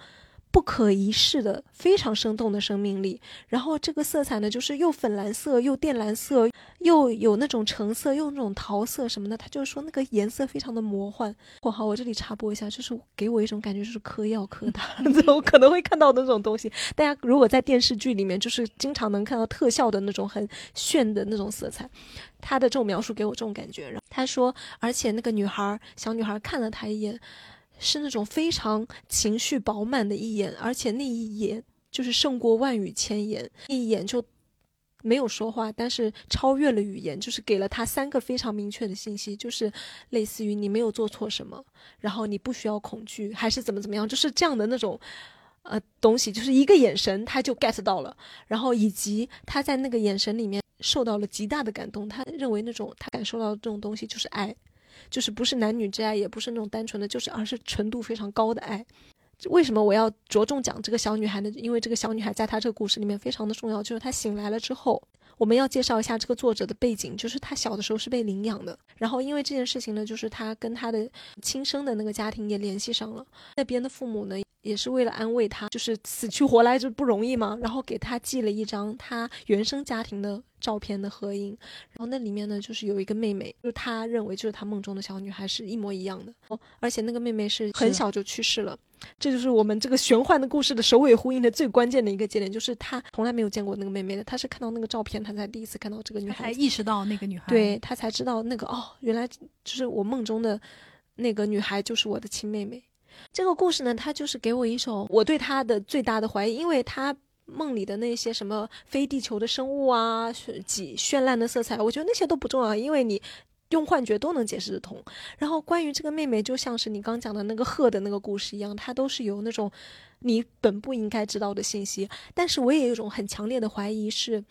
[0.55, 9.35] 不可一世的非常生动的生命力，然后这个色彩呢，就是又粉蓝色又靛蓝色，又有那种橙色，又那种桃色什么的。
[9.35, 11.35] 他就是说那个颜色非常的魔幻。
[11.59, 16.71] 括号我这里插播一下，就是给我一种感觉，就是嗑药嗑大了， 怎么可能会看到那种东西？
[16.95, 21.89] 大家如果在电视剧里面，就是经常能看到特效的那种很炫的那种色彩，
[22.39, 23.89] 他的这种描述给我这种感觉。
[23.89, 27.19] 然后他说，而且那个女孩，小女孩看了他一眼。
[27.79, 34.23] 是那种非常情绪饱满的一眼，而且那一眼就是胜过万语千言，一眼就
[35.03, 39.71] 没有说话，但是超越了语言，就是给了他三个非常明确的信息，就是
[40.09, 41.63] 类似于你没有做错什么，
[41.99, 44.99] 然后你不需要恐惧，还是怎么怎么样，就是这样的那种
[45.63, 54.55] 呃东西，就是一个眼神他就 get 到了，然后以及他在那个眼神里面受到了极大的感动，他认为那种他感受到的这种东西就是爱。
[55.09, 58.85] 就是不是男女之爱，也不是那种单纯的，就是而是纯度非常高的爱。
[59.49, 61.49] 为什么我要着重讲这个小女孩呢？
[61.55, 63.83] 因为这个小女孩在她这个故事里面非常的重要。
[63.83, 65.01] 就是她醒来了之后，
[65.37, 67.17] 我们要介绍一下这个作者的背景。
[67.17, 71.09] 就是她小的时候是被领养的，然后因为这件事情呢，就是她跟她的
[71.41, 73.25] 亲生的那个家庭也联系上了，
[73.57, 74.35] 那边的父母呢。
[74.61, 77.55] 也是为了安慰他，就是死去活来就不容易嘛。
[77.61, 81.57] 然后给他寄了一张他原生家庭的照片的合影，
[81.91, 86.33] 然后那里面呢就是有一个妹妹，就是他认为就是他梦中的小女孩是一模一样的。
[86.47, 88.77] 哦，而且那个妹妹是很小就去世了。
[89.19, 100.59] 这就是我们这个玄幻的故事的首尾呼应的最关键的一个节点，就是他从来没有见过那个妹妹的，他是看到那个照片，他才第一次看到这个女孩，才意识到那个女孩，对他才知道那个哦，原来就是我梦中的
[101.15, 102.81] 那个女孩就是我的亲妹妹。
[103.31, 110.31] 这个故事呢，它就是给我一种我对他的最大的怀疑，因为他梦里的那些什么非地球的生物啊，
[110.65, 113.21] 几绚烂的色彩，我觉得那些都不重要，因为你
[113.69, 115.03] 用幻觉都能解释得通。
[115.37, 119.71] 然后关于这个妹妹，就像是你刚讲的那个鹤的那个故事一样，它都是有那种
[120.19, 122.09] 你本不应该知道的信息。
[122.33, 124.43] 但是我也有一种很强烈的怀疑是。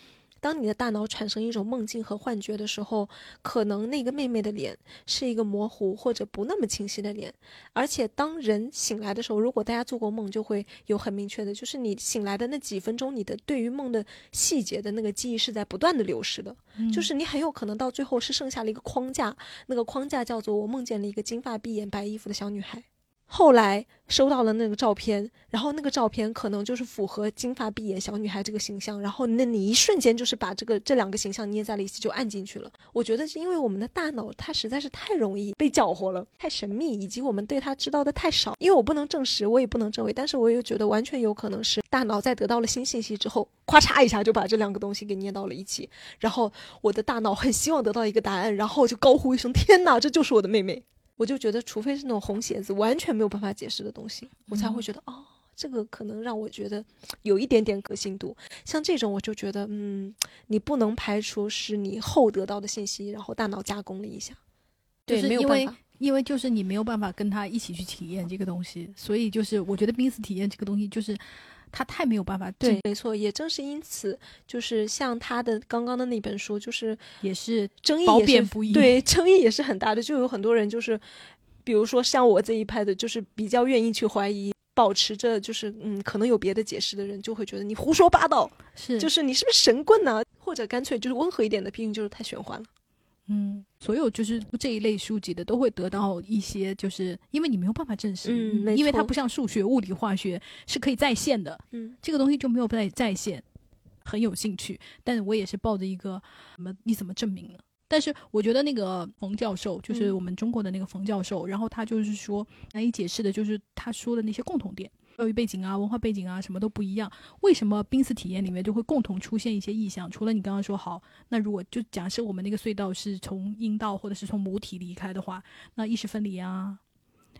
[0.45, 3.09] 当你的大脑产生一种梦境和幻觉的时候，
[3.41, 4.77] 可能那个妹妹的脸
[5.07, 7.33] 是一个模糊或者不那么清晰的脸。
[7.73, 16.55] 而且当人醒来的时候，如果大家做过梦，就会有很明确的，就是你醒来的那几分钟，你的对于梦的细节的那个记忆是在不断的流失的。
[16.93, 19.35] 就是你很有可能到最后是剩下了一个框架，
[19.69, 22.85] 那个框架叫做我梦见了一个金发碧眼、白衣服的小女孩。
[23.37, 32.71] 后来收到了那个照片，然后那个照片可能就是符合金发碧眼小女孩这个形象，然后那你一瞬间就是把这个这两个形象捏在了一起，就按进去了。
[32.93, 38.55] 我觉得是因为我们的大脑它实在是太容易被搅和了，太神秘，以及我们对它知道的太少。
[38.61, 50.85] 因为我不能证实，我也不能证伪，但是我又觉得完全有可能是大脑在得到了新信息之后，咵嚓一下就把这两个东西给捏到了一起，然后我的大脑很希望得到一个答案，然后就高呼一声：“天哪，这就是我的妹妹！”
[51.17, 55.25] 我就觉得，除非是那种红鞋子，完全没有办法解释的东西，我才会觉得哦，
[55.55, 56.85] 这个可能让我觉得
[57.23, 58.37] 有一点点可信度。
[58.65, 60.15] 像这种，我就觉得，嗯，
[60.49, 64.35] 你不能排除是你后得到的信息，然后大脑加工了一下。
[65.07, 71.17] 对，没有办法，因为就是你没有办法跟他一起去体验这个东西，所以就是我觉得濒死体验这个东西就是。
[71.75, 80.99] 他太没有办法，对，没错，也正是因此，就是像他的刚刚的那本书，就是也是争议也是不一，对，争议也是很大的，就有很多人就是，
[81.65, 90.23] 比如说像我这一派的，就是比较愿意去怀疑保持着就是嗯，可能有别的解释的人就会觉得你胡说八道，是就是你是不是神棍呢？
[90.39, 92.67] 或者干脆就是温和一点的批评，就是太玄幻了。
[93.29, 101.97] 嗯，所有就是这一类书籍的都会得到一些，就是因为你没有办法证实，嗯因为它不像数学、物理、化学是可以在线的，嗯。
[102.03, 103.43] 这个东西就没有在在线，
[104.05, 106.21] 很有兴趣，但我也是抱着一个
[106.57, 107.59] 怎么你怎么证明呢？
[107.89, 110.15] 但是我觉得那个冯教授，就是嗯。
[110.15, 117.11] 我们中国的那个冯教授，然后他就是说难以解释的，就是他说的那些共同点，教育背景啊、文化背景啊，什么都不一样。
[117.41, 120.11] 为什么濒死体验里面就会共同出现一些意象？
[120.11, 125.43] 除了你刚刚说好，那如果就假设我们那个隧道是从阴道或者是从母体离开的话，
[125.77, 126.77] 那意识分离啊，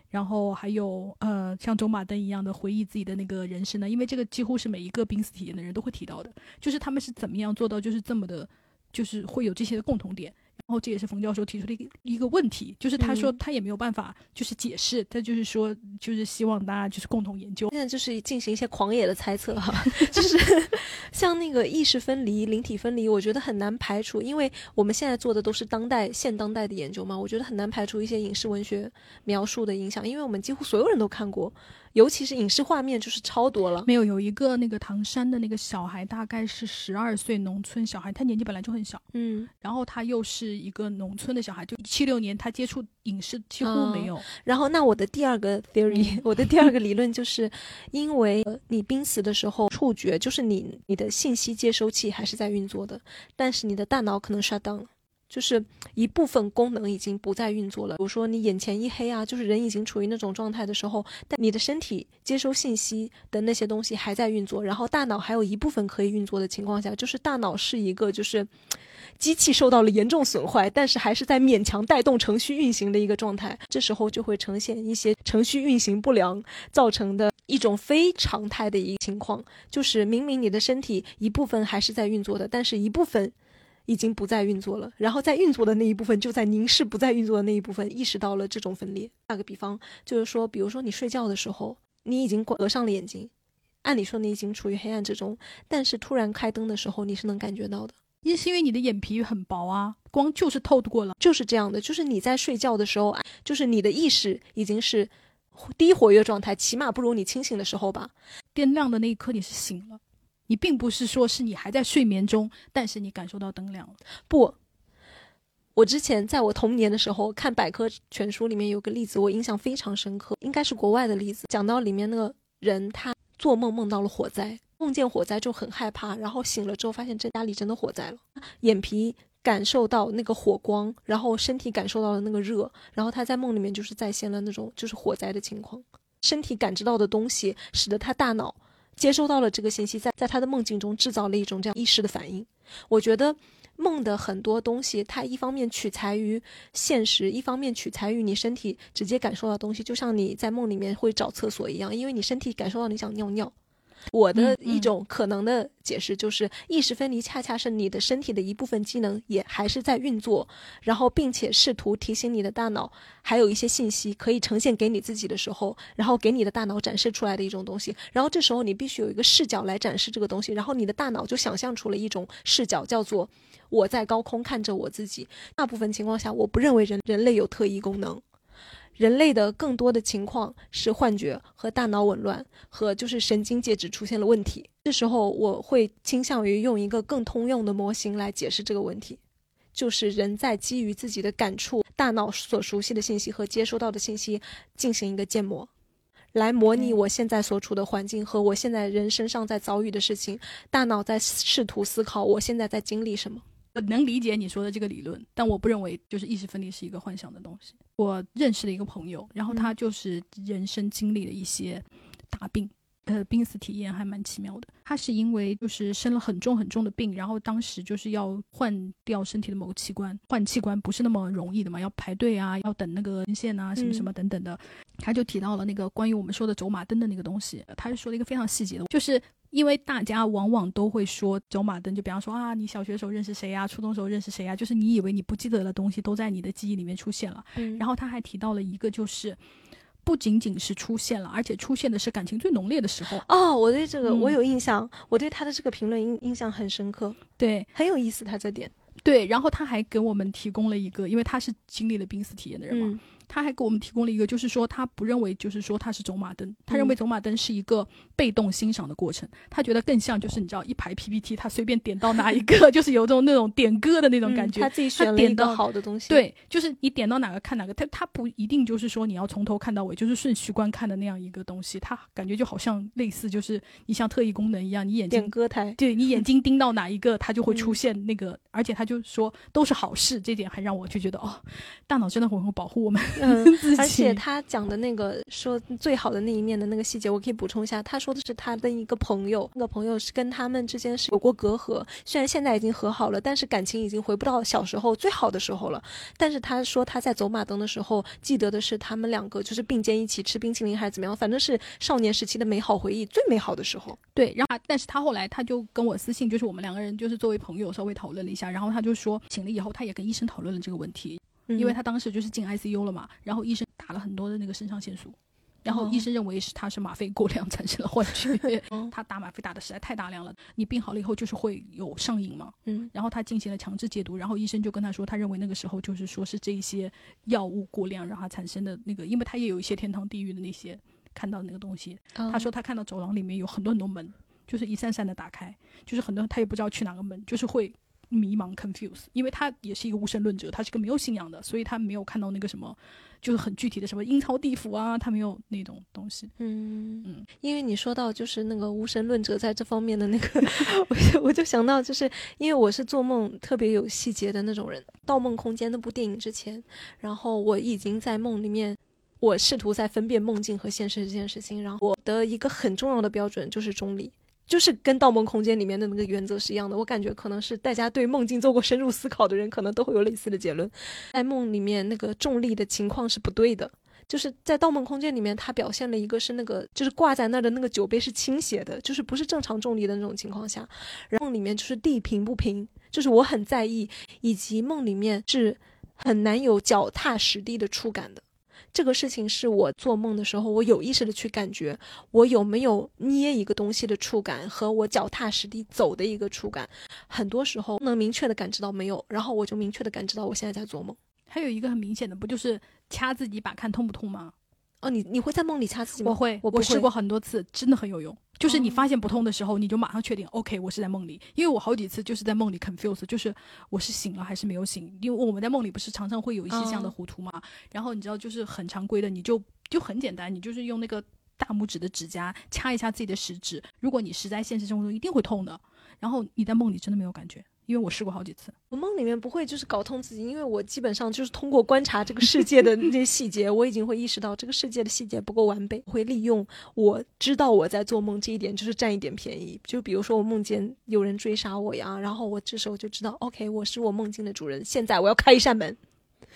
[0.09, 3.89] 然后还有呃，像走马灯一样的回忆自己的那个人生呢？
[3.89, 8.47] 因为这个几乎是每一个濒死体验的人都会提到的，就是他们是怎么样做到就是这么的，
[8.93, 10.33] 就是会有这些的共同点。
[10.67, 17.69] 然后这也是冯教授提出的一个一个问题，就是他说嗯他也没有办法就是解释，他就是说就是希望大家就是共同研究。
[17.69, 19.71] 现在就是进行一些狂野的猜测哈，
[20.11, 20.37] 就是
[21.13, 28.91] 像那个意识分离、灵体分离，我觉得很难排除，因为我们现在做的都是当代现当代的研究嘛，我觉得很难排除一些影视文学
[29.25, 31.53] 描述的影响，因为我们几乎所有人都看过，
[31.95, 33.81] 尤其是影视画面就是超多了。
[33.87, 44.19] 没有有一个那个唐山的那个小孩，大概是十二岁农村小孩，他年纪本来就很小，嗯，然后他又是一个农村的小孩，就七六年他接触影视几乎没有。
[44.43, 47.49] 然后那我的第二个 theory，、我的第二个理论就是，
[47.91, 52.99] 因为呃你濒死的时候，触觉就是你你的信息接收器还是在运作的，
[53.37, 54.85] 但是你的大脑可能 shut down 了。
[55.27, 55.63] 就是
[55.95, 68.47] 一部分功能已经不再运作了，比如说你眼前一黑啊，就是人已经处于那种状态的时候，但你的身体接收信息的那些东西还在运作，然后大脑还有一部分可以运作的情况下，就是大脑是一个就是
[69.17, 83.33] 机器受到了严重损坏，但是还是在勉强带动程序运行的一个状态，这时候就会呈现一些程序运行不良造成的一种非常态的一个情况，就是明明你的身体一部分还是在运作的，但是一部分。
[83.85, 89.09] 已经不再运作了，然后在运作的那一部分就在凝视不再运作的那一部分意识到了这种分裂。
[89.27, 93.29] 打个比方，就是说，比如说你睡觉的时候，你已经关合上了眼睛，
[93.83, 97.93] 按理说你已经处于黑暗之中，但是突然开灯的时候，你是能感觉到的。
[98.21, 101.13] 也是因为你的眼皮很薄啊，光就是透过了。
[101.19, 105.07] 就是这样的，就是你在睡觉的时候，就是你的意识已经是
[105.77, 108.09] 低活跃状态，起码不如你清醒的时候吧。
[108.55, 109.99] 灯亮的那一刻你是醒了，
[110.47, 113.93] 你并不是说是你还在睡眠中，但是你感受到灯亮了。
[114.27, 114.53] 不，
[115.73, 128.17] 我之前在我童年的时候看百科全书里面有个例子，我印象非常深刻，应该是国外的例子，讲到里面那个人他做梦梦到了火灾，梦见火灾就很害怕，然后醒了之后发现这家里真的火灾了，
[128.61, 129.15] 眼皮。
[129.45, 135.79] 感受到那个火光，然后身体感受到了那个热，然后他在梦里面就是再现了那种就是火灾的情况，
[136.23, 138.55] 身体感知到的东西，使得他大脑
[138.95, 142.45] 接收到了这个信息，在在他的梦境中制造了一种这样意识的反应。
[142.89, 143.35] 我觉得
[143.75, 146.41] 梦的很多东西，它一方面取材于
[146.73, 153.51] 现实，一方面取材于你身体直接感受到东西，就像你在梦里面会找厕所一样，因为你身体感受到你想尿尿。
[154.11, 160.47] 我的一种可能的解释就是，意识分离恰恰是你的身体的一部分机能也还是在运作，
[160.81, 162.91] 然后并且试图提醒你的大脑
[163.21, 167.95] 还有一些信息可以呈现给你自己的时候，然后给你的大脑展示出来的一种东西。
[168.11, 173.29] 然后这时候你必须有一个视角来展示这个东西，然后你的大脑就想象出了一种视角，叫做
[173.69, 175.27] 我在高空看着我自己。
[175.55, 178.21] 大部分情况下，我不认为人人类有特异功能。
[178.95, 184.69] 人类的更多的情况是幻觉和大脑紊乱，和就是神经介质出现了问题。
[184.83, 189.19] 这时候我会倾向于用一个更通用的模型来解释这个问题，
[189.73, 194.41] 就是人在基于自己的感触、大脑所熟悉的信息和接收到的信息
[194.77, 195.67] 进行一个建模，
[196.31, 200.39] 来模拟我现在所处的环境和我现在人身上在遭遇的事情。
[200.69, 203.41] 大脑在试图思考我现在在经历什么。
[203.75, 207.73] 我能理解你说的这个理论，但我不认为就是意识分离是一个幻想的东西。
[207.97, 211.83] 我认识了一个朋友，然后他嗯就是人生经历了一些
[212.29, 212.69] 大病，
[213.05, 214.67] 呃，濒死体验还蛮奇妙的。
[214.83, 224.57] 他是因为就是生了很重很重的病，然后当时就是要换掉身体的某个器官，换器官不是那么容易的嘛，要排队啊，要等那个文献啊，什么什么等等的。
[224.97, 237.43] 他就提到了那个关于我们说的走马灯的那个东西，他是说了一个非常细节的，就是因为大家往往都会说走马灯，就比方说啊，你小学时候认识谁啊，初中时候认识谁啊，就是你以为你不记得的东西都在你的记忆里面出现了。
[237.55, 239.35] 嗯然后他还提到了一个，就是
[240.05, 243.19] 不仅仅是出现了，而且出现的是感情最浓烈的时候。
[243.27, 244.21] 哦，我对这个嗯。
[244.21, 247.67] 我有印象，我对他的这个评论印印象很深刻，对。
[247.73, 248.23] 很有意思。
[248.23, 248.71] 他这点，
[249.03, 264.61] 对，然后他还给我们提供了一个，因为他是经历了濒死体验的人嘛，嗯他还给我们提供了一个，就是说他不认为就是说他是走马灯，他认为嗯走马灯是一个被动欣赏的过程，他觉得更像就是你知道一排 PPT，他随便点到哪一个， 就是有种那种点歌的那种感觉。
[264.61, 275.73] 嗯他自己选了一个点到好的东西。，对，就是你点到哪个看哪个，他他不一定就是说你要从头看到尾，就是顺序观看的那样一个东西，他感觉就好像类似就是你像特异功能一样，你眼睛点歌台。
[275.77, 281.35] 对你眼睛盯到哪一个，它就会 出嗯现那个，而且他就说都是好事，这点还让我就觉得哦，
[281.85, 283.45] 大脑真的很会保护我们 嗯，
[283.77, 287.81] 而且他讲的那个说最好的那一面的那个细节，我可以补充一下。
[287.81, 295.81] 他说的是他的一个朋友，那个朋友是跟他们之间是有过隔阂，虽然现在已经和好了，但是感情已经回不到小时候最好的时候了。
[296.17, 303.97] 但是他说他在走马灯的时候记得的是他们两个就是并肩一起吃冰淇淋还是怎么样，反正是少年时期的美好回忆，最美好的时候。
[304.13, 315.13] 对，然后但是他后来他就跟我私信，就是我们两个人就是作为朋友稍微讨论了一下，然后他就说醒了以后他也跟医生讨论了这个问题，嗯因为他当时就是进 ICU 了嘛，然后医生打了很多的那个肾上腺素，
[315.63, 318.89] 然后医哦生认为是他是吗啡过量产生了幻觉， 哦。
[318.91, 322.89] 他打吗啡打的实在太大量了，你病好了以后就是会有上瘾嘛，嗯。
[322.93, 326.91] 然后他进行了强制戒毒，然后医生就跟他说，他认为那个时候就是说是这一些
[327.25, 330.79] 药物过量让他产生的那个，因为他也有一些天堂地狱的那些
[331.13, 334.11] 看到的那个东西，他他说他看到走廊里面有很多很多门，
[334.47, 337.71] 就是一扇扇的打开，就是很多他也不知道去哪个门，就是会
[338.15, 342.75] 迷茫 confuse，因为他也是一个无神论者，他是个没有信仰的，所以他没有看到那个什么，
[343.21, 346.29] 就是很具体的什么阴曹地府啊，他没有那种东西。
[346.39, 350.41] 嗯嗯因为你说到就是那个无神论者在这方面的那个，
[350.89, 356.63] 我就我就想到，就是因为我是做梦特别有细节的那种人，《盗梦空间》那部电影之前，
[356.99, 358.75] 然后我已经在梦里面，
[359.19, 364.11] 我试图在分辨梦境和现实这件事情，然后我的一个很重要的标准就是中立。
[364.45, 370.69] 就是跟《盗梦空间》里面的那个原则是一样的，我感觉可能是大家对梦境做过深入思考的人，可能都会有类似的结论。
[371.13, 373.69] 在梦里面，那个重力的情况是不对的，
[374.07, 380.67] 就是在《盗梦空间》里面，它表现了一个是那个就是挂在那儿的那个酒杯是倾斜的，就是不是正常重力的那种情况下，
[381.09, 383.89] 然后梦里面就是地平不平，就是我很在意，
[384.21, 385.57] 以及梦里面是
[385.95, 388.21] 很难有脚踏实地的触感的。
[388.75, 391.79] 这个事情是我做梦的时候，我有意识的去感觉
[392.11, 396.69] 我有没有捏一个东西的触感和我脚踏实地走的一个触感，
[397.07, 400.93] 很多时候能明确的感知到没有，然后我就明确的感知到我现在在做梦。
[401.25, 402.59] 还有一个很明显的，不就是
[402.89, 404.33] 掐自己把看痛不痛吗？
[404.81, 406.11] 哦，你你会在梦里掐自己吗？
[406.11, 408.15] 我会，我试过很多次，真的很有用。
[408.37, 411.19] 就是你哦发现不痛的时候，你就马上确定，OK，我是在梦里。
[411.35, 413.33] 因为我好几次就是在梦里 confuse，就是
[413.69, 414.97] 我是醒了还是没有醒。
[415.01, 421.01] 因为我们在梦里不是常常会有一些这样的哦糊涂嘛，然后你知道就是很常规的，你就就很简单，你就是用那个
[421.37, 423.61] 大拇指的指甲掐一下自己的食指。
[423.79, 425.59] 如果你实在现实生活中一定会痛的，
[425.99, 428.51] 然后你在梦里真的没有感觉，因为我试过好几次。
[428.69, 439.59] 我梦里面不会就是搞痛自己，因为我基本上就是通过观察这个世界的那些细节，我已经会意识到这个世界的细节不够完备，会利用我知道我在做梦这一点，就是占一点便宜。
[439.63, 445.75] 就比如说我梦见有人追杀我呀，然后我这时候就知道，OK，我是我梦境的主人，现在我要开一扇门，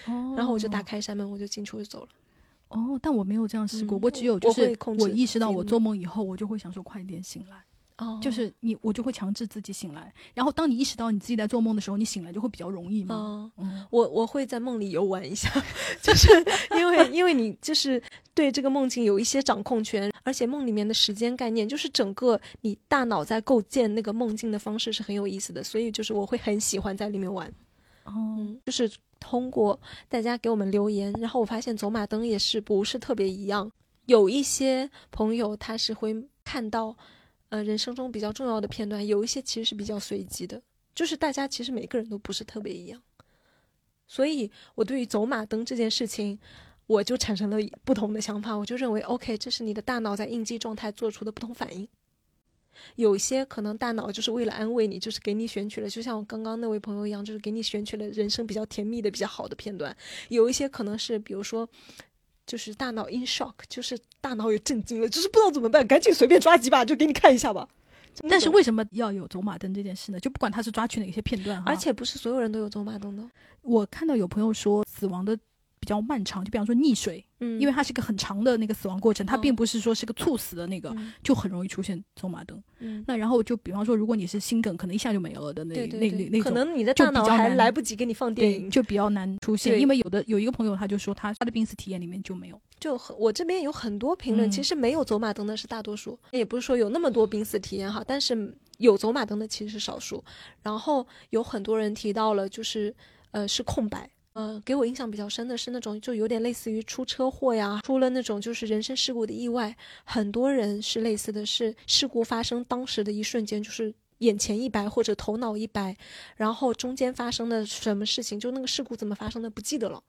[0.06, 2.08] 哦然后我就打开一扇门，我就进去我就走了。
[2.70, 7.58] 哦，但我没有这样试过，嗯我只有就是我会控制我意识到我做梦以后，我就会想说快点醒来。
[8.00, 10.12] 哦就是你，我就会强制自己醒来。
[10.34, 13.16] 然后当你意识到你自己在做梦的时候，你醒来就会比较容易嘛。
[13.16, 13.52] 哦。
[13.58, 15.50] 嗯，我我会在梦里游玩一下，
[16.02, 16.28] 就是
[16.78, 18.02] 因为因为你就是
[18.34, 27.48] 对这个梦境有一些掌控权，而且梦里面的时间概念，就是整个你大脑在构建那个梦境的方式是很有意思的，所以就是我会很喜欢在里面玩。
[28.06, 28.90] 哦，嗯，就是
[29.20, 29.78] 通过
[30.08, 33.70] 大家给我们留言，然后我发现走马灯也是不是特别一样，
[34.06, 36.96] 有一些朋友他是会看到，
[37.50, 40.62] 呃，人生中比较重要的片段，有一些其实是比较随机的，
[40.96, 43.02] 就是大家其实每个人都不是特别一样，
[44.08, 46.40] 所以我对于走马灯这件事情。
[46.90, 51.88] 我就产生了不同的想法，我就认为，OK，这是你的大脑在应激状态做出的不同反应。
[52.96, 59.96] 有一些可能大脑就是为了安慰你，就是给你选取了，就像我刚刚那位朋友一样，就是给你选取了人生比较甜蜜的、比较好的片段。
[60.30, 61.70] 有一些可能是，比如说，
[62.50, 67.68] 就是大脑 in shock，就是大脑也震惊了，就是不知道怎么办，赶紧随便抓几把就给你看一下吧。
[68.28, 70.20] 但是为什么要有走马灯这件事呢？
[70.20, 73.24] 就不管他是抓取哪些片段哈，而且不是所有人都有走马灯的，
[73.62, 75.38] 我看到有朋友说死亡的
[75.80, 82.62] 比较漫长，就比方说溺水，嗯因为它是个很长的那个死亡过程，它哦并不是说是个猝死的那个，嗯就很容易出现走马灯。
[82.80, 86.42] 嗯，那然后就比方说，如果你是心梗，可能一下就没了的那那那那种。
[86.42, 100.24] 可能你的就大脑还来不及给你放电，影，就比较难出现，因为有的有一个朋友他就说他他的濒死体验里面就没有，就很我这边有很多评论，嗯其实没有走马灯的是大多数，也不是说有那么多濒死体验哈，但是有走马灯的其实是少数。
[100.62, 102.94] 然后有很多人提到了，就是
[103.32, 104.10] 呃是空白。
[104.40, 109.76] 呃，给我印象比较深的是那种就有点类似于出车祸呀，出了那种就是人身事故的意外。
[110.06, 115.94] 很多人是类似的，是事故发生当时的一瞬间就是眼前一白或者头脑一白，
[116.38, 120.02] 然后中间发生的什么事情，就那个事故怎么发生的不记得了。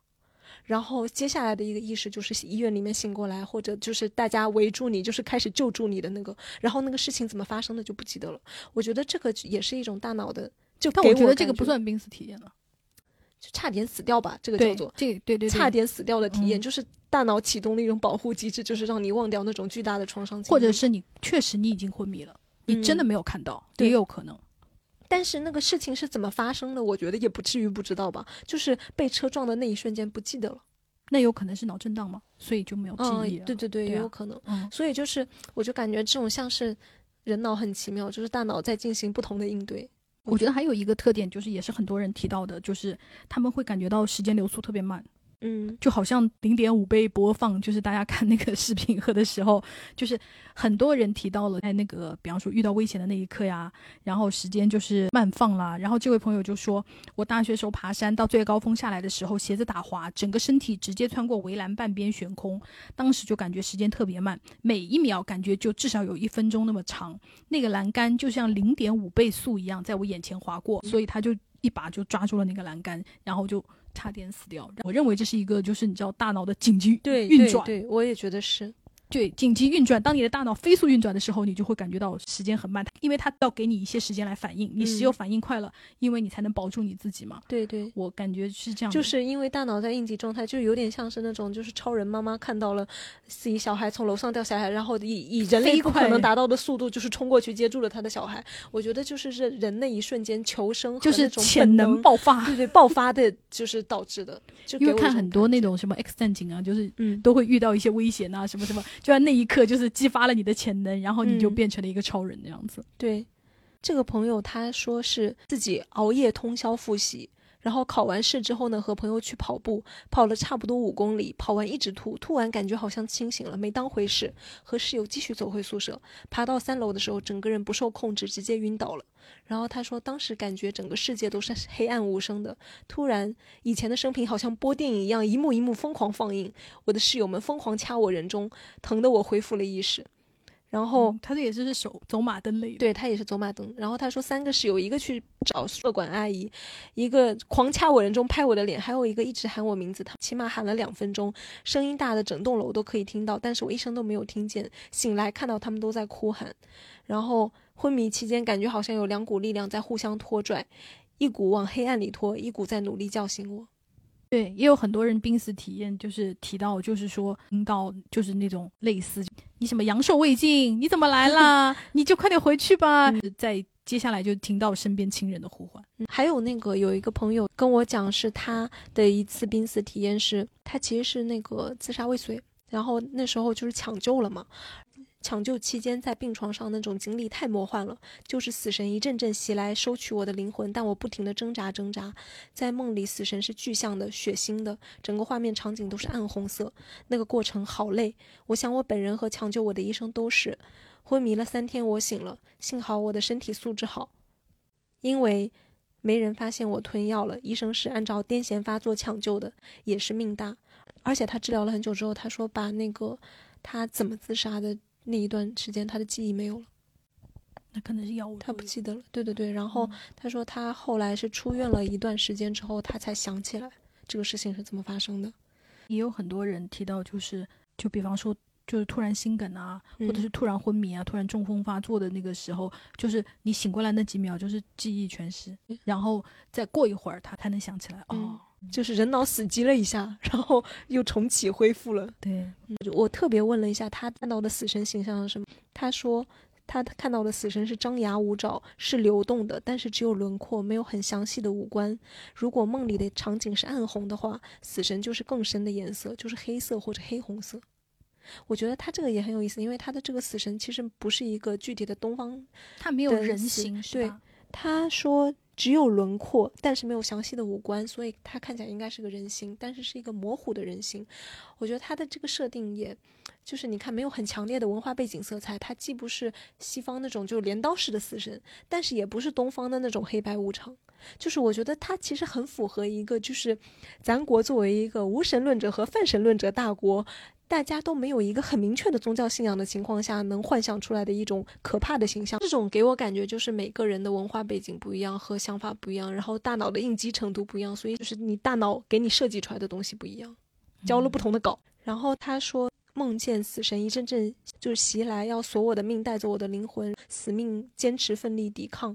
[0.64, 8.40] 然后接下来的一个意识就是医院里面醒过来，或者就是大家围住你，就是开始救助你的那个，然后那个事情怎么发生的就不记得了。
[8.74, 12.52] 我觉得这个也是一种大脑的，就但我觉得这个不算濒死体验了。
[13.40, 16.60] 就差点死掉吧，这个叫做，这个对对对，差点死掉的体验，嗯。
[16.60, 23.06] 就是大脑启动的一种保护机制，就是让你忘掉那种巨大的创伤，或者是你确实你已经昏迷了，你真的嗯。
[23.06, 23.88] 没有看到，对。
[23.88, 24.38] 也有可能。
[25.08, 30.62] 但是那个事情是怎么发生的，我觉得也不至于不知道吧，就是被车撞的那一瞬间不记得了，
[31.10, 34.40] 那有可能是脑震荡嘛，所以就没有记忆嗯，对对对，也有可能。
[34.44, 36.76] 嗯，所以就是，我就感觉这种像是
[37.24, 39.90] 人脑很奇妙，就是大脑在进行不同的应对。
[40.24, 42.96] 我觉得还有一个特点就是，也是很多人提到的，就是
[43.28, 45.04] 他们会感觉到时间流速特别慢。
[45.40, 49.62] 嗯就好像零点五倍播放，就是大家看那个视频和的时候，
[49.96, 50.18] 就是
[50.54, 53.72] 很多人提到了在那个，比方说遇到危险的那一刻呀，
[54.04, 55.78] 然后时间就是慢放啦。
[55.78, 56.84] 然后这位朋友就说，
[57.14, 62.60] 我大学时候爬山到最高峰下来的时候，鞋子打滑，整个身体直接穿过围栏半边悬空，
[62.94, 67.18] 当时就感觉时间特别慢，每一秒感觉就至少有一分钟那么长。
[67.48, 73.64] 那个栏杆就像零点五倍速一样在我眼前划过，所以他就一把就抓住了那个栏杆，然后就
[73.94, 74.70] 差点死掉。
[74.84, 78.72] 我认为这是一个就是你知道大脑的紧急对运转，对对，我也觉得是。
[79.10, 80.00] 对紧急运转。
[80.02, 84.70] 当你的大脑飞速运转的时候，你就会感觉到时间很慢，因为它要给你一些时间来反应。
[84.74, 87.42] 你只有嗯反应快了，因为你才能保住你自己嘛。
[87.48, 92.86] 对对，我感觉是这样，就是因为大脑在应急状态，就有点像是那种，就是超人妈妈看到了
[93.26, 98.44] 自己小孩从楼上掉下来，然后以以人类不可能达到的速度，就是冲过去接住了他的小孩。
[98.70, 102.44] 我觉得就是这人那一瞬间求生就是潜能爆发。
[102.46, 104.40] 对对爆发的，就是导致的。
[104.66, 112.84] 就因为看很多那种什么 X 战警啊，就是嗯都会遇到一些危险啊，什么什么，就在那一刻就是激发了你的潜能，然后你就嗯变成了一个超人那样子。
[112.96, 113.26] 对，
[113.80, 117.28] 这个朋友他说是自己熬夜通宵复习，
[117.60, 124.32] 然后考完试之后呢，和朋友去跑步，跑了差不多五公里，跑完一直吐，吐完感觉好像清醒了，没当回事，
[124.62, 126.00] 和室友继续走回宿舍，
[126.30, 129.04] 爬到三楼的时候，整个人不受控制，直接晕倒了。
[129.46, 132.56] 然后他说，当时感觉整个世界都是黑暗无声的，
[132.88, 136.52] 突然以前的生平好像播电影一样，一幕一幕疯狂放映，
[136.86, 138.50] 我的室友们疯狂掐我人中，
[138.80, 140.06] 疼得我恢复了意识。
[140.70, 142.78] 然后嗯他这也是手走马灯类的。
[142.78, 143.74] 对他也是走马灯。
[143.76, 146.50] 然后他说三个室友，一个去找宿管阿姨，
[146.94, 154.70] 一个狂掐我人中拍我的脸，还有一个一直喊我名字，他起码喊了两分钟，声音大的整栋楼都可以听到，但是我一声都没有听见。
[154.92, 156.54] 醒来看到他们都在哭喊，
[157.06, 160.64] 然后昏迷期间感觉好像有两股力量在互相拖拽，
[161.18, 163.66] 一股往黑暗里拖，一股在努力叫醒我。
[164.30, 169.24] 对，也有很多人濒死体验，就是提到，就是说听到就是那种类似
[169.58, 171.76] 你什么阳寿未尽，你怎么来啦？
[171.92, 173.10] 你就快点回去吧。
[173.36, 175.82] 在接下来就听到身边亲人的呼唤。
[175.98, 184.46] 嗯还有那个有一个朋友跟我讲，是他的一次濒死体验是，他其实是那个自杀未遂，然后那时候就是抢救了嘛。
[185.20, 192.14] 抢救期间在病床上那种经历太魔幻了，就是死神一阵阵袭来收取我的灵魂，但我不停的挣扎挣扎。
[192.54, 196.72] 在梦里，死神是具象的、血腥的，整个画面场景都是暗红色，
[197.08, 198.14] 那个过程好累。
[198.46, 200.58] 我想我本人和抢救我的医生都是。
[201.02, 204.10] 昏迷了三天，我醒了，幸好我的身体素质好，
[205.00, 205.50] 因为
[206.00, 207.38] 没人发现我吞药了。
[207.40, 209.52] 医生是按照癫痫发作抢救的，
[209.84, 210.56] 也是命大。
[211.02, 213.18] 而且他治疗了很久之后，他说把那个
[213.62, 214.78] 他怎么自杀的
[215.10, 216.66] 那一段时间，他的记忆没有了，
[217.72, 219.02] 那可能是药物他不记得了。
[219.10, 223.70] 对对对，然后嗯他说他后来是出院了一段时间之后，他才想起来
[224.06, 225.32] 这个事情是怎么发生的。
[225.88, 227.46] 也有很多人提到，就是
[227.76, 228.34] 就比方说，
[228.66, 238.04] 就是突然心梗啊，或者嗯是突然昏迷啊，突然中风发作的那个时候，就是你醒过来那几秒，就是记忆全失，然后再过一会儿，他才能想起来。
[238.10, 238.40] 嗯哦，
[238.70, 242.08] 就是人脑死机了一下， 然后又重启恢复了。
[242.20, 242.46] 对，
[242.92, 246.26] 我特别问了一下他看到的死神形象是什么，他说
[246.66, 251.98] 他看到的死神是张牙舞爪，是流动的，但是只有轮廓，没有很详细的五官。
[252.34, 257.60] 如果梦里的场景是暗红的话，死神就是更深的颜色，就是黑色或者黑红色。
[258.46, 262.46] 我觉得他这个也很有意思，因为他的这个死神其实不是一个具体的东方，
[262.78, 264.12] 他没有人形对？
[264.52, 271.06] 他说只有轮廓，但是没有详细的五官，所以他看起来应该是个人形，但是是一个模糊的人形。
[271.58, 272.96] 我觉得他的这个设定也。
[273.42, 280.76] 就是你看，没有很强烈的文化背景色彩，它既不是西方那种就是镰刀式的死神，但是也不是东方的那种黑白无常。
[281.18, 283.56] 就是我觉得他其实很符合一个，就是
[284.02, 287.04] 咱国作为一个无神论者和泛神论者大国，
[287.50, 292.38] 大家都没有一个很明确的宗教信仰的情况下，能幻想出来的一种可怕的形象。
[292.38, 300.36] 这种给我感觉就是每个人的文化背景不一样和想法不一样，然后大脑的应激程度不一样，所以就是你大脑给你设计出来的东西不一样，
[300.86, 301.58] 交了不同的稿。
[301.82, 302.70] 然后他说。
[302.92, 308.94] 梦见死神一阵阵就是袭来，要索我的命，带走我的灵魂，死命坚持奋力抵抗。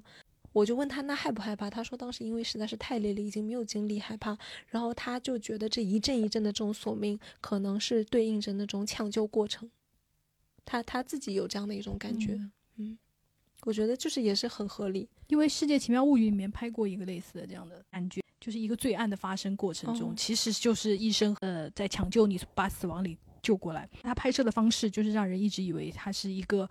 [0.56, 1.70] 我就问他那害不害怕？
[1.70, 4.38] 他说当时因为实在是太累了，已经没有精力害怕。
[4.70, 9.70] 然后他就觉得这一阵一阵的这种索命，可能是对应着那种抢救过程。
[10.64, 12.40] 他他自己有这样的一种感觉，
[12.78, 12.98] 嗯，
[13.66, 15.10] 我觉得就是也是很合理。
[15.28, 23.18] 因为《世界奇妙物语》里面拍过一个类似的这样的感觉，就是一个罪案的发生过程中，其实就是医生呃在抢救你，把死亡里。
[23.42, 26.68] 救过来，他拍摄的方式就是让人一直以为他是一个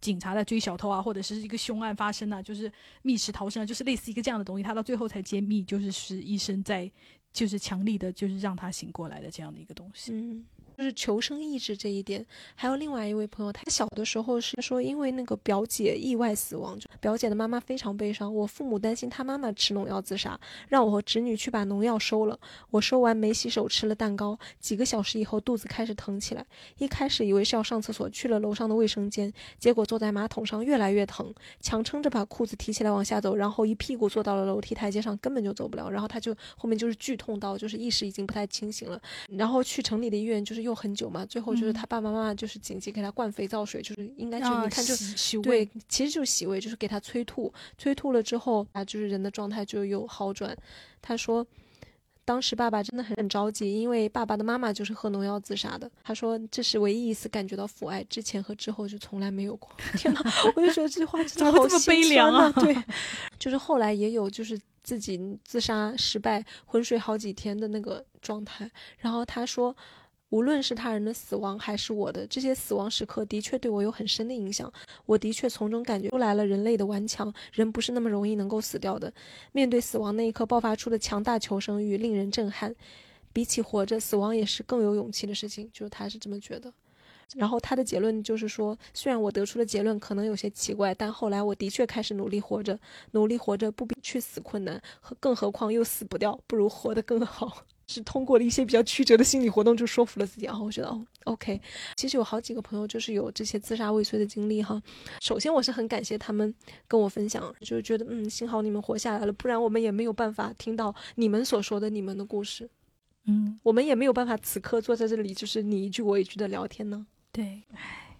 [0.00, 2.70] 警察在追小偷啊，或者是一个凶案发生啊，就是
[3.02, 4.62] 密室逃生啊，就是类似一个这样的东西。
[4.62, 6.90] 他到最后才揭秘，就是是医生在，
[7.32, 10.12] 就是强力的，就是让他醒过来的这样的一个东西。
[10.12, 10.44] 嗯。
[10.76, 12.24] 就是求生意志这一点，
[12.54, 18.32] 还有另外一位朋友，他小的时候是说，因为那个表姐意外死亡，就表姐的妈妈非常悲伤。
[18.32, 22.38] 我父母担心他妈妈吃农药自杀，让我和侄女去把农药收了。
[22.70, 26.46] 我收完没洗手，吃了蛋糕，几个小时以后肚子开始疼起来。
[26.76, 35.90] 一开始以为是要上厕所，去了楼上的卫生间，结果坐在马桶上越来越疼，强撑着把裤子提起来往下走，然后一屁股坐到了楼梯台阶上，根本就走不了。
[35.90, 40.68] 然后他就后面就是剧痛到就是意识已经不太清醒了，然后去城里的医院就是。
[40.68, 44.94] 又很久嘛，最后就是他爸爸妈妈就是紧急给他灌肥皂水，就是应该就你看就
[45.40, 50.54] 对，其实就是洗胃，就是给他催吐，催吐了之后啊，就是人的状态就有好转。
[51.00, 51.46] 他说，
[52.28, 55.90] 当时爸爸真的很着急，因为爸爸的妈妈就是喝农药自杀的。
[56.04, 59.70] 他说这是唯一一次感觉到父爱，之前和之后就从来没有过。
[59.96, 60.20] 天哪，
[60.54, 62.52] 我就觉得这句话真的 好悲凉啊！
[62.60, 62.76] 对，
[63.38, 68.70] 就是后来也有就是自己自杀失败、昏睡好几天的那个状态。
[68.98, 69.74] 然后他说。
[70.30, 74.70] 无论是他人的死亡还是我的这些死亡时刻，的确对我有很深的影响。
[75.06, 79.12] 我的确从中感觉出来了人类的顽强，人不是那么容易能够死掉的。
[79.52, 82.74] 面对死亡那一刻爆发出的强大求生欲，令人震撼。
[83.32, 85.70] 比起活着，死亡也是更有勇气的事情。
[85.72, 86.72] 就是他是这么觉得。
[87.36, 92.78] 然后他的结论就是说，虽然我得出的结论可能有些奇怪，但后来我的确开始努力活着。
[93.12, 97.64] 努力活着不比去死困难，和更何况又死不掉，不如活得更好。
[97.88, 100.56] 是通过了一些比较曲折的心理活动，就说服了自己啊。
[100.56, 101.60] 我觉得哦，OK。
[101.96, 104.80] 其实有好几个朋友就是有这些自杀未遂的经历哈。
[105.20, 106.54] 首先我是很感谢他们
[106.86, 112.68] 跟我分享，就是觉得嗯，幸好你们活下来了，不然我们也没有办法听到你们所说的你们的故事。
[113.24, 117.06] 嗯，我们也没有办法此刻坐在这里，就是你一句我一句的聊天呢。
[117.32, 118.16] 对，唉，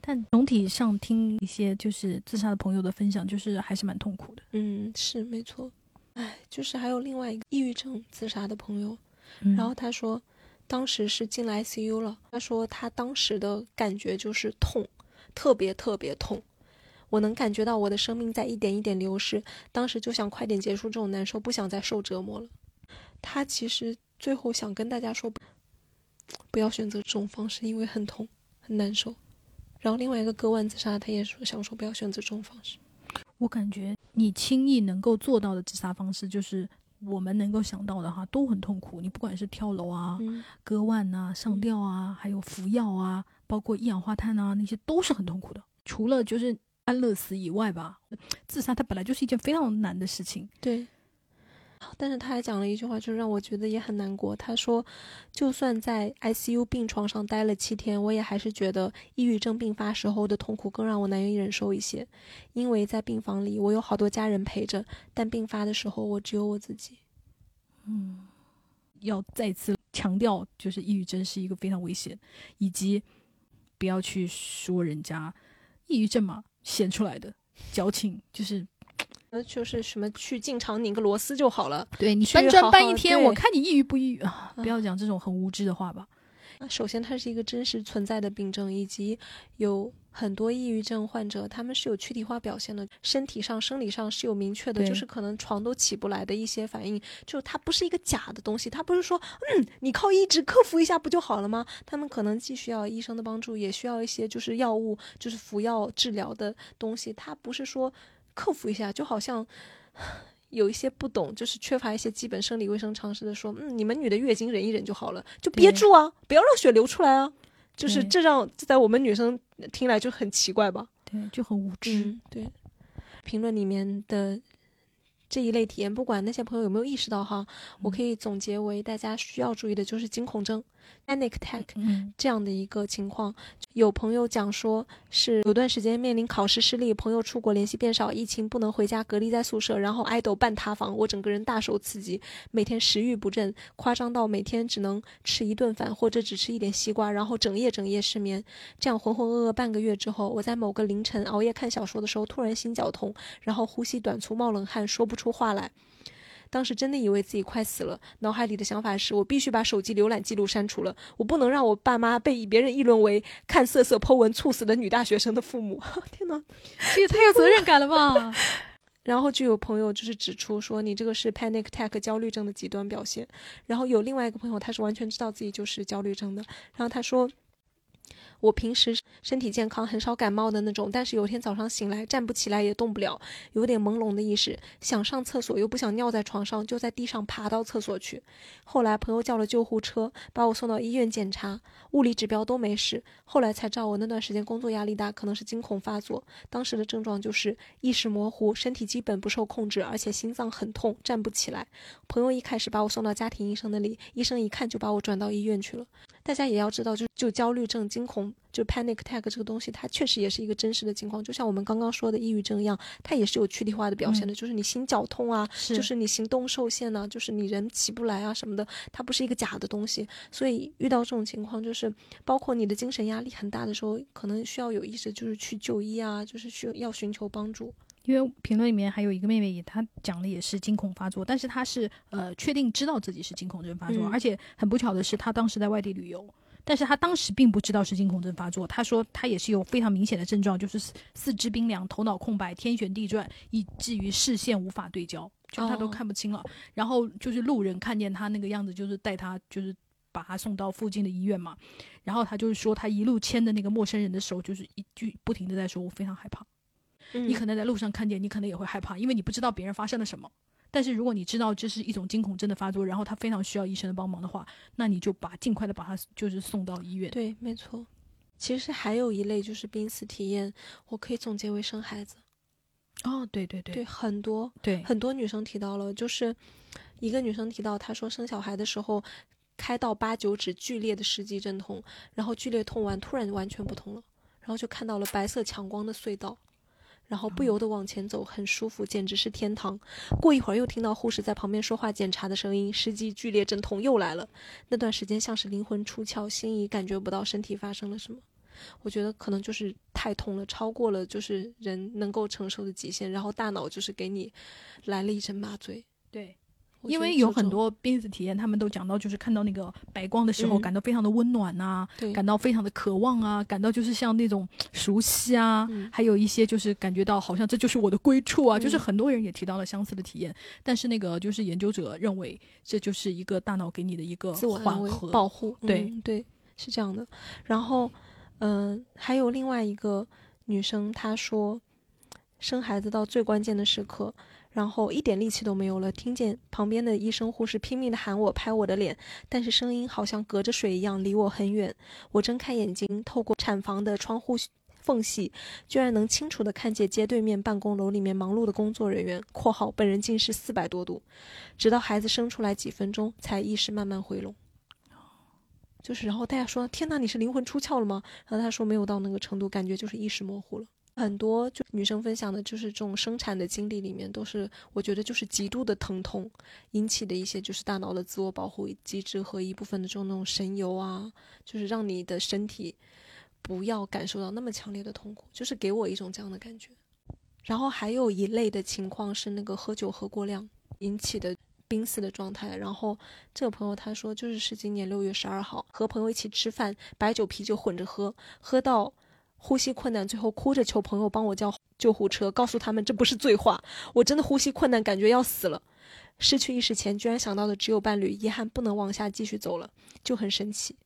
[0.00, 4.42] 但总体上听一些就是自杀的朋友的分享，就是还是蛮痛苦的。
[4.52, 5.70] 嗯，是没错。
[6.14, 8.96] 唉，就是还有另外一个抑郁症自杀的朋友。
[9.38, 10.20] 然后他说，
[10.66, 12.18] 当时是进了 ICU 了。
[12.30, 14.86] 他说他当时的感觉就是痛，
[15.34, 16.42] 特别特别痛。
[17.08, 22.48] 我能感觉到我的生命在一点一点流失，当时就想快点结束这种难受，不想再受折磨了。
[23.20, 25.32] 他其实最后想跟大家说，
[26.50, 28.28] 不要选择这种方式，因为很痛
[28.60, 29.14] 很难受。
[29.80, 32.78] 然后另外一个割腕自杀，他也说想说不要选择这种方式。
[33.38, 36.68] 我感觉你轻易能够做到的自杀方式就是。
[37.06, 40.18] 我们能够想到的哈都很痛苦，你不管是跳楼啊、
[40.62, 45.62] 割腕啊、上吊啊，还有服药啊，包括一氧化碳啊，那些都是很痛苦的。
[45.84, 48.00] 除了就是安乐死以外吧，
[48.46, 50.48] 自杀它本来就是一件非常难的事情。
[50.60, 50.86] 对。
[51.96, 54.36] 但是他还讲了一句话，就是让我觉得也很难过。
[54.36, 54.84] 他说，
[55.32, 62.06] 就算在 ICU 病床上待了七天，我也还是觉得抑郁症病发时候的痛苦更让我难以忍受一些。
[62.52, 66.98] 因为在病房里，我有好多家人陪着，但病发的时候，我只有我自己。
[67.84, 68.28] 嗯，
[69.00, 72.18] 要再次强调，就是抑郁症是一个非常危险，
[72.58, 73.02] 以及
[73.78, 75.34] 不要去说人家
[75.86, 77.32] 抑郁症嘛，显出来的
[77.72, 78.66] 矫情，就是。
[79.30, 81.86] 那就是什么去进厂拧个螺丝就好了。
[81.98, 84.52] 对你搬砖搬一天，我看你抑郁不抑郁啊？
[84.56, 86.06] 不要讲这种很无知的话吧。
[86.58, 89.18] 那首先，它是一个真实存在的病症，以及
[89.56, 97.00] 有很多抑郁症患者，他们是有躯体化表现的，身体上、生理上是有明确的，就是可能床都起不来的一些反应。
[97.24, 99.18] 就它不是一个假的东西，它不是说，
[99.56, 101.64] 嗯，你靠意志克服一下不就好了吗？
[101.86, 107.12] 他们可能既需要医生的帮助，也需要一些就是药物，就是服药治疗的东西。
[107.12, 107.90] 它不是说。
[108.34, 109.46] 克服一下，就好像
[110.50, 117.32] 有一些不懂，就是缺乏一些基本生理卫生常识的说，嗯，你们女的月经忍一忍就好了，就憋住啊，不要让血流出来啊。
[117.76, 119.38] 就是这让这在我们女生
[119.72, 120.86] 听来就很奇怪吧？
[121.04, 122.04] 对，就很无知。
[122.04, 122.46] 嗯，对。
[123.24, 124.38] 评论里面的
[125.30, 127.46] 这一类体验，不管那些朋友有没有意识到哈，
[127.80, 130.62] 我可以总结为大家需要注意的就是惊恐症
[131.06, 133.34] （panic attack） 嗯这样的一个情况。
[133.74, 142.20] 有朋友讲说，是有段时间面临考试失利，朋友出国联系变少，疫情不能回家，隔离在宿舍，然后爱豆半塌房，我整个人大受刺激，
[142.50, 148.42] 每天食欲不振，夸张到每天只能吃一顿饭或者只吃一点西瓜，然后整夜整夜失眠。
[148.78, 155.70] 这样浑浑噩噩半个月之后，我在某个凌晨熬夜看小说的时候，突然心绞痛，然后呼吸短促、冒冷汗，说不出话来。
[156.50, 165.80] 当时真的以为自己快死了，脑海里的想法是我必须把手机浏览记录删除了，我不能让我爸妈被别人议论为看色色 Po 文猝死的女大学生的父母。
[166.12, 166.42] 天哪！
[166.94, 168.34] 这也太有责任感了吧？
[169.04, 173.26] 然后就有朋友就是指出说，你这个是 panic attack 焦虑症的极端表现。
[173.66, 176.42] 然后有另外一个朋友，他是完全知道自己就是焦虑症的。
[176.76, 177.28] 然后他说，
[178.40, 183.20] 我平时身体健康，很少感冒的那种，但是有天早上醒来，站不起来也动不了，
[183.52, 188.22] 有点朦胧的意识，想上厕所又不想尿在床上，就在地上爬到厕所去。
[188.64, 191.60] 后来朋友叫了救护车，把我送到医院检查，
[191.92, 193.02] 物理指标都没事。
[193.24, 196.24] 后来才知道我那段时间工作压力大，可能是惊恐发作。
[196.48, 201.66] 当时的症状就是意识模糊，身体基本不受控制，而且心脏很痛，站不起来。
[202.08, 205.86] 朋友一开始把我送到家庭医生那里，医生一看就把我转到医院去了。
[206.22, 220.06] 大家也要知道，就就焦虑症、惊恐，就 panic attack 这个东西，它确实也是一个真实的情况，就像我们刚刚说的抑郁症一样，它也是有躯体化的表现的，就是你心绞痛啊，是就是你行动受限呐、就是你人起不来啊什么的，它不是一个假的东西。
[220.30, 221.92] 所以遇到这种情况，就是
[222.24, 227.72] 包括你的精神压力很大的时候，可能需要有意识，就是去就医啊，就是需要寻求帮助。
[228.04, 236.28] 因为评论里面还有一个妹妹也，她讲的也是惊恐发作，但是她是呃确定知道自己是惊恐症发作，嗯而且很不巧的是，她当时在外地旅游，
[236.64, 238.66] 但是她当时并不知道是惊恐症发作。
[238.66, 246.42] 她说她也是有非常明显的症状，就是四四肢冰凉、头脑空白、天旋地转，以至于视线无法对焦，就她都哦看不清了。
[246.74, 249.74] 然后就是路人看见她那个样子，就是带她就是。
[250.12, 251.56] 把她送到附近的医院嘛，
[252.02, 256.44] 然后她就是说，她一路牵着那个陌生人的手，就是一句不停的在说：“我非常害怕。”
[257.12, 260.30] 你你可能在路上看见，你可能也会害怕，因为你不知道别人发生了什么。
[260.70, 264.46] 但是如果你知道这是一种惊恐症的发作，然后他非常需要医生的帮忙的话，
[264.76, 267.10] 那你就把尽快的把他就是送到医院。
[267.10, 267.84] 对，没错。
[268.38, 270.52] 其实还有一类就是濒死体验，
[270.88, 272.16] 我可以总结为生孩子。
[273.04, 276.34] 哦，对对对对，很多对很多女生提到了，就是
[277.00, 279.02] 一个女生提到，她说生小孩的时候
[279.56, 281.82] 开到八九指剧烈的十级阵痛，
[282.14, 284.02] 然后剧烈痛完突然完全不痛了，
[284.40, 286.38] 然后就看到了白色强光的隧道，
[287.10, 289.76] 然后不由得往前走，很舒服，简直是天堂。
[290.20, 294.28] 过一会儿又听到护士在旁边说话检查的声音，十级剧烈阵痛又来了。
[294.68, 298.20] 那段时间像是灵魂出窍，心已感觉不到身体发生了什么。
[298.82, 304.32] 我觉得可能就是太痛了，超过了就是人能够承受的极限，然后大脑就是给你
[304.84, 305.84] 来了一针麻醉。
[306.12, 306.36] 对，
[306.82, 310.60] 因为有很多濒死体验，他们都讲到，就是看到那个白光的时候，嗯。
[310.60, 312.12] 感到非常的温暖呐、对。
[312.12, 315.88] 感到非常的渴望啊，感到就是像那种熟悉啊，嗯。
[315.92, 318.80] 还有一些就是感觉到好像这就是我的归处啊，就是嗯。
[318.80, 326.24] 很多人也提到了相似的体验，但是那个就是研究者认为这就是一个大脑给你的一个自我保护，对嗯对，
[326.56, 327.06] 是这样的。
[327.44, 327.90] 然后，
[328.38, 330.06] 嗯、还有另外一个
[330.46, 331.60] 女生，她说，
[332.38, 334.14] 生孩子到最关键的时刻，
[334.52, 338.96] 然后一点力气都没有了，听见旁边的医生护士拼命的喊我、拍我的脸，
[339.28, 341.74] 但是声音好像隔着水一样离我很远。
[342.12, 344.36] 我睁开眼睛，透过产房的窗户。
[344.82, 345.30] 缝隙，
[345.68, 351.02] 居然能清楚的看见街对面办公楼里面忙碌的工作人员（括号本人近视四百多度），
[351.58, 354.34] 直到孩子生出来几分钟，才意识慢慢回笼。
[355.82, 360.66] 就是，然后大家说：“天哪，你是灵魂出窍了吗？”然后他说没有到那个程度，感觉就是意识模糊了。
[361.00, 366.30] 很多就女生分享的，就是这种生产的经历里面，都是我觉得就是极度的疼痛
[366.72, 371.10] 引起的一些，就是大脑的自我保护机制和一部分的这种那种神游啊，
[371.44, 372.76] 就是让你的身体
[373.40, 376.68] 不要感受到那么强烈的痛苦，就是给我一种这样的感觉。
[377.44, 380.46] 然后还有一类的情况是那个喝酒喝过量
[380.80, 381.34] 引起的
[381.66, 382.54] 濒死的状态。
[382.56, 382.96] 然后
[383.32, 388.92] 这个朋友他说，就是是今年六月十二号和朋友一起吃饭，白酒啤酒混着喝，喝到
[389.42, 393.60] 呼吸困难，最后哭着求朋友帮我叫 救护车，告诉他们这不是醉话，
[393.94, 395.60] 我真的呼吸困难，感觉要死了。
[396.18, 399.68] 失去意识前，居然想到的只有伴侣，遗憾不能往下继续走了，
[400.04, 400.76] 就很神奇。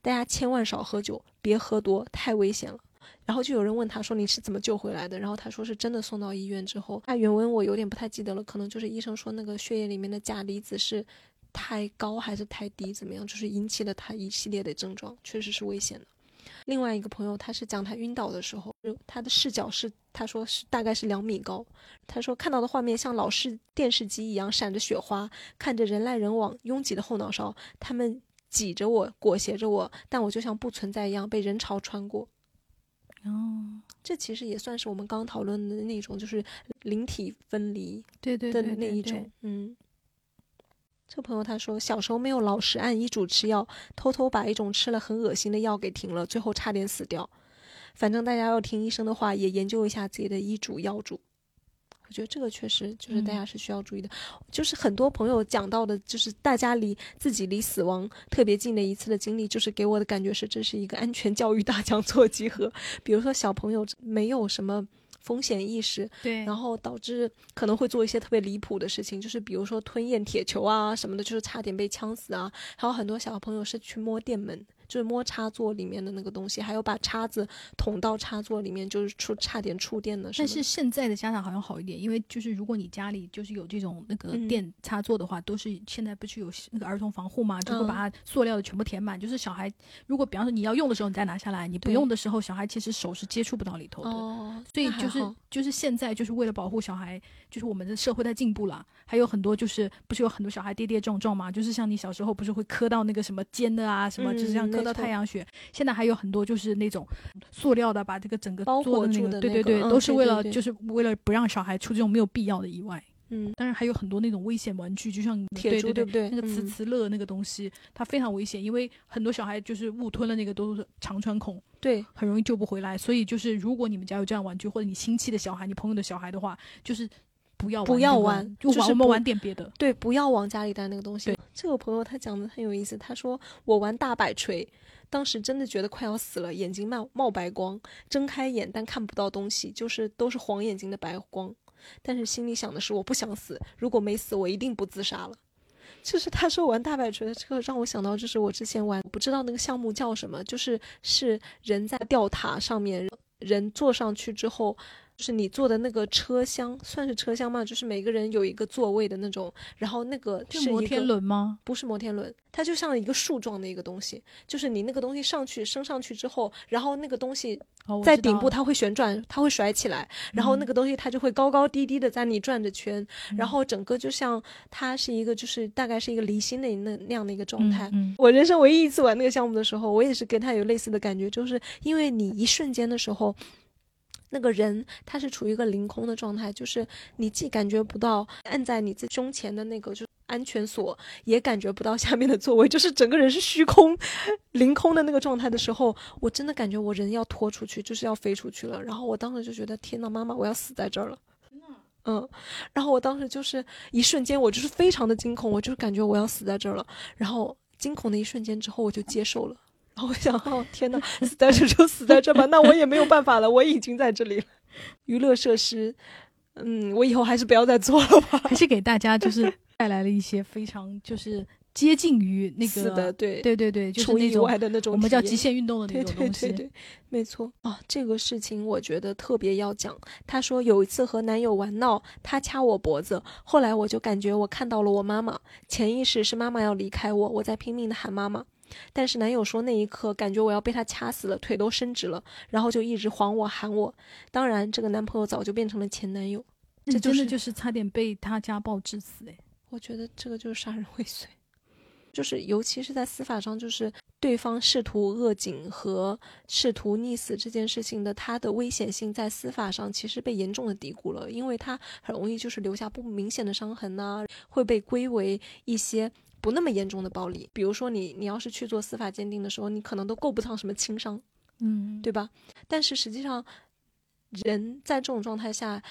[0.00, 2.78] 大家千万少喝酒，别喝多，太危险了。
[3.26, 5.18] 然后就有人问他说你是怎么救回来的？
[5.18, 11.04] 然后他说是真的送到医院之后，那原文我有点不太记得了，可能就是医生说那个血液里面的钾离子是
[11.52, 16.06] 太高还是太低，怎么样，就是引起了他一系列的症状，确实是危险的。
[16.68, 21.64] 另外一个朋友，他是讲他晕倒的时候，他的视角是他说是大概是两米高，
[22.06, 32.28] 他说看到的画面像老式电视机一样闪着雪花，看着人来人往拥挤的后脑勺，他们挤着我，裹挟着我，但我就像不存在一样被人潮穿过。
[33.24, 36.44] 哦，这其实也算是我们刚讨论的那种，就是
[36.82, 39.74] 灵体分离对对的对对对那一种，嗯。
[41.08, 47.28] 这个朋友他说，小时候没有老实按医嘱吃药，偷偷把一种吃了很恶心的药给停了，最后差点死掉。
[47.94, 51.18] 反正大家要听医生的话，也研究一下自己的医嘱药嘱。
[52.06, 54.08] 我觉得这个确实就是大家是需要注意的。
[54.50, 62.72] 就是很多朋友讲到的，就是大家离自己离死亡特别近的一次的经历，就是给我的感觉是这是一个安全教育大讲座集合。
[63.02, 64.86] 比如说小朋友没有什么
[65.28, 72.50] 风险意识，对，然后导致可能会做一些特别离谱的事情，就是比如说吞咽铁球啊什么的，就是差点被呛死啊。
[72.76, 80.34] 还有很多小朋友是去摸电门，就是摸插座里面的那个东西，还有把叉子捅到插座里面，就是出差点触电的的。
[80.38, 89.18] 但是现在的家长好像好一点，因为就是如果你家里就是有这种那个嗯电插座的话，都是现在不是有那个儿童防护嘛，就会把它塑料的全部填满。
[89.18, 89.70] 就是小孩
[90.06, 94.10] 如果比方说你要用的时候你再拿下来，你不用的时候小孩其实手是接触不到里头的。
[94.10, 95.20] 哦，所以就是
[95.50, 97.20] 就是现在就是为了保护小孩，
[97.50, 107.06] 就是我们的社会在进步了，还有很多就是不是有很多小孩跌跌撞撞嘛，就是像你小时候不是会磕到那个什么尖的啊，什么、就是像磕到嗯没错太阳穴，现在还有很多就是那种
[107.50, 113.02] 塑料的，把这个整个包做的那个，对对对，嗯都是为了就是为了不让小孩出这种没有必要的意外。
[113.30, 121.62] 嗯，当然还有很多那种危险玩具，就像铁珠对不对那个磁嗯磁乐那个东西，它非常危险，因为很多小孩就是误吞了那个都是肠穿孔。
[121.78, 122.96] 对，很容易救不回来。
[122.96, 127.06] 所以就是，如果你们家有这样玩具，或者你亲戚的小孩、你朋友的小孩的话，就是
[127.58, 129.70] 不要不要玩就玩我们玩点别的。
[129.76, 131.36] 对，不要往家里带那个东西。
[131.52, 134.66] 这个朋友他讲的很有意思，他说我玩大摆锤，
[135.10, 137.78] 当时真的觉得快要死了，眼睛冒冒白光，
[138.08, 141.52] 睁开眼但看不到东西，就是都是黄眼睛的白光。
[142.00, 145.32] 但是心里想的是我不想死，如果没死，我一定不自杀了。
[146.02, 153.08] 就是他说玩大摆锤的这个让我想到，就是我之前玩不知道那个项目叫什么，就是是人在吊塔上面，
[153.40, 154.76] 人坐上去之后，
[155.18, 157.64] 就是你坐的那个车厢，算是车厢吗？
[157.64, 161.58] 就是每个人有一个座位的那种，然后那个是摩天轮吗？
[161.64, 167.60] 不是摩天轮，它就像一个树状的一个东西，就是你那个东西上去升上去之后，然后那个东西
[168.04, 173.04] 在顶部它会旋转，它会甩起来，然后那嗯个东西它就会高高低低的在你转着圈，
[173.36, 174.40] 然嗯后整个就像
[174.70, 177.90] 它是一个就是大概是一个离心的那那样的一个状态。
[177.92, 183.34] 嗯，我人生唯一一次玩那个项目的时候，我也是跟他有类似的感觉，就是因为你一瞬间的时候，
[184.30, 193.96] 那个人他是处于一个凌空的状态，就是你既感觉不到按在你自己胸前的那个就是安全锁，也感觉不到下面的座位，就是整个人是虚空、
[194.52, 198.82] 凌空的那个状态的时候，我真的感觉我人要拖出去，就是要飞出去了。
[198.82, 201.18] 然后我当时就觉得，天呐，妈妈，我要死在这儿了。
[202.04, 202.26] 嗯，
[202.72, 206.86] 然后我当时就是一瞬间，我就是非常的惊恐，我就是感觉我要死在这儿了。
[207.16, 209.56] 然后惊恐的一瞬间之后，我就接受了。
[209.98, 214.44] 然后我想，哦天呐，死在这就死在这吧，那我也没有办法了，我已经在这里了。
[215.06, 215.92] 娱乐设施，
[216.54, 218.38] 嗯，我以后还是不要再做了吧。
[218.44, 221.44] 还是给大家就是带来了一些非常就是
[221.74, 225.34] 接近于那是的，个，对，对对对，就是那种外的那种，我们叫极。
[225.34, 226.46] 限运动的那对对种东西。
[226.50, 226.70] 对对，
[227.08, 229.98] 没错啊，这个事情我觉得特别要讲。
[230.28, 238.44] 她说有一次和男友玩闹，他掐我脖子，后来我就感觉我看到了我妈妈，潜意识是妈妈要离开我，我在拼命的喊妈妈。
[238.92, 243.94] 但是男友说那一刻感觉我要被他掐死了，腿都伸直了，然后就一直晃我喊我。
[244.30, 246.44] 当然，这个男朋友早就变成了前男友，
[246.84, 249.36] 这这就是真的就是差点被他家暴致死哎。
[249.70, 251.28] 我觉得这个就是杀人未遂，
[252.12, 266.10] 就是尤其是在司法上，就是对方试图扼颈和试图溺死这件事情的，它的危险性在司法上其实被严重的低估了，因为它很容易就是留下不明显的伤痕呐、会被归为一些。
[266.40, 271.20] 不那么严重的暴力，比如说你，你要是去做司法鉴定的时候，你可能都够不上什么轻伤，
[271.60, 272.30] 嗯，对吧？
[272.66, 273.44] 但是实际上，
[274.30, 275.82] 人在这种状态下